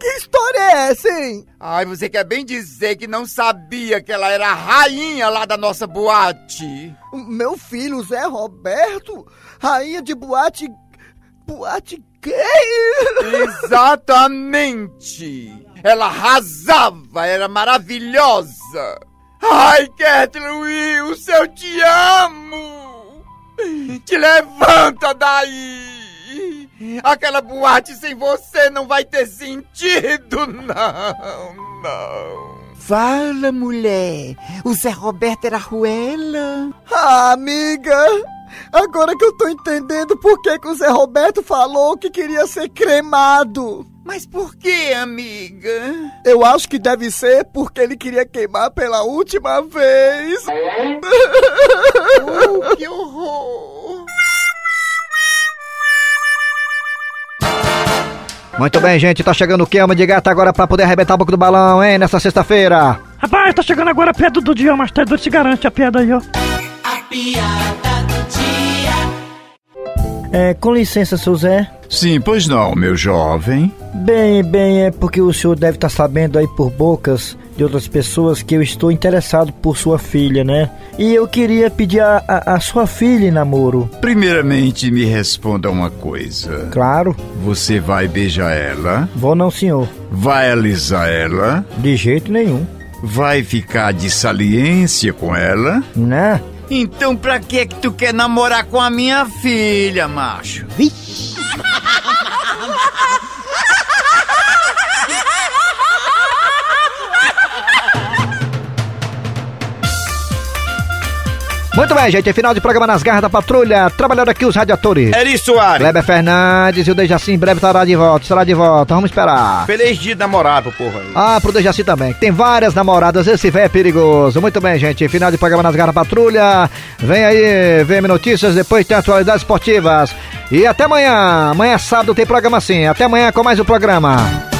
que 0.00 0.06
história 0.16 0.58
é 0.58 0.90
essa, 0.90 1.08
hein? 1.08 1.46
Ai, 1.60 1.84
você 1.84 2.08
quer 2.08 2.24
bem 2.24 2.44
dizer 2.44 2.96
que 2.96 3.06
não 3.06 3.26
sabia 3.26 4.02
que 4.02 4.10
ela 4.12 4.30
era 4.30 4.48
a 4.48 4.54
rainha 4.54 5.28
lá 5.28 5.44
da 5.44 5.56
nossa 5.56 5.86
boate? 5.86 6.94
Meu 7.12 7.56
filho, 7.56 8.02
Zé 8.02 8.24
Roberto? 8.26 9.26
Rainha 9.60 10.00
de 10.02 10.14
boate. 10.14 10.68
Boate? 11.46 12.02
Exatamente! 13.64 15.52
Ela 15.82 16.06
arrasava, 16.06 17.26
era 17.26 17.48
maravilhosa! 17.48 19.00
Ai, 19.42 19.88
Kathleen 19.98 20.60
Wilson, 20.60 21.32
eu 21.32 21.48
te 21.48 21.82
amo! 21.82 23.24
Te 24.04 24.16
levanta 24.18 25.14
daí! 25.14 26.68
Aquela 27.02 27.40
boate 27.40 27.94
sem 27.94 28.14
você 28.14 28.68
não 28.70 28.86
vai 28.86 29.04
ter 29.04 29.26
sentido, 29.26 30.46
não, 30.46 31.54
não! 31.82 32.56
Fala, 32.78 33.50
mulher. 33.50 34.36
O 34.64 34.72
Zé 34.74 34.90
Roberto 34.90 35.46
era 35.46 35.58
ruela. 35.58 36.70
Ah, 36.92 37.32
amiga! 37.32 37.96
Agora 38.72 39.16
que 39.16 39.24
eu 39.24 39.36
tô 39.36 39.48
entendendo 39.48 40.16
por 40.16 40.40
que, 40.40 40.58
que 40.58 40.68
o 40.68 40.74
Zé 40.74 40.88
Roberto 40.88 41.42
falou 41.42 41.96
que 41.96 42.10
queria 42.10 42.46
ser 42.46 42.68
cremado. 42.68 43.86
Mas 44.04 44.24
por 44.24 44.54
que, 44.54 44.92
amiga? 44.92 46.12
Eu 46.24 46.44
acho 46.44 46.68
que 46.68 46.78
deve 46.78 47.10
ser 47.10 47.44
porque 47.52 47.80
ele 47.80 47.96
queria 47.96 48.24
queimar 48.24 48.70
pela 48.70 49.02
última 49.02 49.60
vez. 49.62 50.46
Oh, 52.22 52.74
que 52.76 52.86
horror! 52.86 54.06
Muito 58.58 58.80
bem, 58.80 58.98
gente, 58.98 59.22
tá 59.22 59.34
chegando 59.34 59.64
o 59.64 59.66
Kelma 59.66 59.94
de 59.94 60.06
gata 60.06 60.30
agora 60.30 60.50
pra 60.50 60.66
poder 60.66 60.84
arrebentar 60.84 61.14
a 61.14 61.16
boca 61.16 61.30
do 61.30 61.36
balão, 61.36 61.84
hein, 61.84 61.98
nessa 61.98 62.18
sexta-feira. 62.18 62.98
Rapaz, 63.18 63.54
tá 63.54 63.62
chegando 63.62 63.88
agora 63.88 64.12
a 64.12 64.14
piada 64.14 64.40
do 64.40 64.54
dia, 64.54 64.74
mas 64.74 64.90
tá 64.90 65.04
doido 65.04 65.20
se 65.20 65.28
garante 65.28 65.66
a 65.66 65.70
piada 65.70 66.00
aí, 66.00 66.10
ó. 66.10 66.20
A 66.84 67.02
piada. 67.10 67.95
É, 70.36 70.52
com 70.52 70.74
licença, 70.74 71.16
seu 71.16 71.34
Zé. 71.34 71.66
Sim, 71.88 72.20
pois 72.20 72.46
não, 72.46 72.74
meu 72.74 72.94
jovem. 72.94 73.72
Bem, 73.94 74.44
bem, 74.44 74.82
é 74.82 74.90
porque 74.90 75.18
o 75.22 75.32
senhor 75.32 75.56
deve 75.56 75.78
estar 75.78 75.88
sabendo 75.88 76.38
aí 76.38 76.46
por 76.46 76.70
bocas 76.70 77.38
de 77.56 77.64
outras 77.64 77.88
pessoas 77.88 78.42
que 78.42 78.54
eu 78.54 78.60
estou 78.60 78.92
interessado 78.92 79.50
por 79.50 79.78
sua 79.78 79.98
filha, 79.98 80.44
né? 80.44 80.70
E 80.98 81.14
eu 81.14 81.26
queria 81.26 81.70
pedir 81.70 82.00
a, 82.00 82.22
a, 82.28 82.56
a 82.56 82.60
sua 82.60 82.86
filha 82.86 83.28
em 83.28 83.30
namoro. 83.30 83.88
Primeiramente, 84.02 84.90
me 84.90 85.06
responda 85.06 85.70
uma 85.70 85.88
coisa. 85.88 86.68
Claro. 86.70 87.16
Você 87.42 87.80
vai 87.80 88.06
beijar 88.06 88.52
ela? 88.52 89.08
Vou 89.16 89.34
não, 89.34 89.50
senhor. 89.50 89.88
Vai 90.12 90.50
alisar 90.50 91.08
ela? 91.08 91.64
De 91.78 91.96
jeito 91.96 92.30
nenhum. 92.30 92.66
Vai 93.02 93.42
ficar 93.42 93.94
de 93.94 94.10
saliência 94.10 95.14
com 95.14 95.34
ela? 95.34 95.82
Né? 95.96 96.42
Então 96.70 97.16
pra 97.16 97.38
que 97.38 97.66
que 97.66 97.76
tu 97.76 97.92
quer 97.92 98.12
namorar 98.12 98.64
com 98.64 98.80
a 98.80 98.90
minha 98.90 99.24
filha, 99.26 100.08
macho? 100.08 100.66
Muito 111.76 111.94
bem, 111.94 112.10
gente, 112.10 112.32
final 112.32 112.54
de 112.54 112.60
programa 112.60 112.86
nas 112.86 113.02
garras 113.02 113.20
da 113.20 113.28
patrulha. 113.28 113.90
Trabalhando 113.90 114.30
aqui 114.30 114.46
os 114.46 114.56
radiadores. 114.56 115.14
Eri 115.14 115.36
Soares. 115.36 115.82
Kleber 115.82 116.02
Fernandes 116.02 116.88
e 116.88 116.90
o 116.90 116.94
Dejaci 116.94 117.32
em 117.32 117.38
breve 117.38 117.58
estará 117.58 117.84
de 117.84 117.94
volta. 117.94 118.22
Estará 118.22 118.44
de 118.44 118.54
volta, 118.54 118.94
vamos 118.94 119.10
esperar. 119.10 119.66
Feliz 119.66 119.98
dia 119.98 120.16
do 120.16 120.20
namorado, 120.20 120.72
porra. 120.72 121.00
aí. 121.00 121.10
Ah, 121.14 121.38
pro 121.38 121.52
Dejaci 121.52 121.84
também. 121.84 122.14
Tem 122.14 122.30
várias 122.30 122.72
namoradas, 122.74 123.26
esse 123.26 123.50
véio 123.50 123.66
é 123.66 123.68
perigoso. 123.68 124.40
Muito 124.40 124.58
bem, 124.58 124.78
gente. 124.78 125.06
Final 125.06 125.30
de 125.30 125.36
programa 125.36 125.62
nas 125.62 125.76
garras 125.76 125.94
da 125.94 126.00
patrulha. 126.00 126.70
Vem 126.98 127.22
aí, 127.26 127.84
VM 127.84 128.08
Notícias, 128.08 128.54
depois 128.54 128.86
tem 128.86 128.96
atualidades 128.96 129.42
esportivas. 129.42 130.16
E 130.50 130.66
até 130.66 130.84
amanhã. 130.84 131.50
Amanhã 131.50 131.74
é 131.74 131.78
sábado 131.78 132.14
tem 132.14 132.24
programa 132.24 132.58
sim. 132.58 132.86
Até 132.86 133.04
amanhã 133.04 133.30
com 133.30 133.42
mais 133.42 133.60
um 133.60 133.64
programa. 133.64 134.55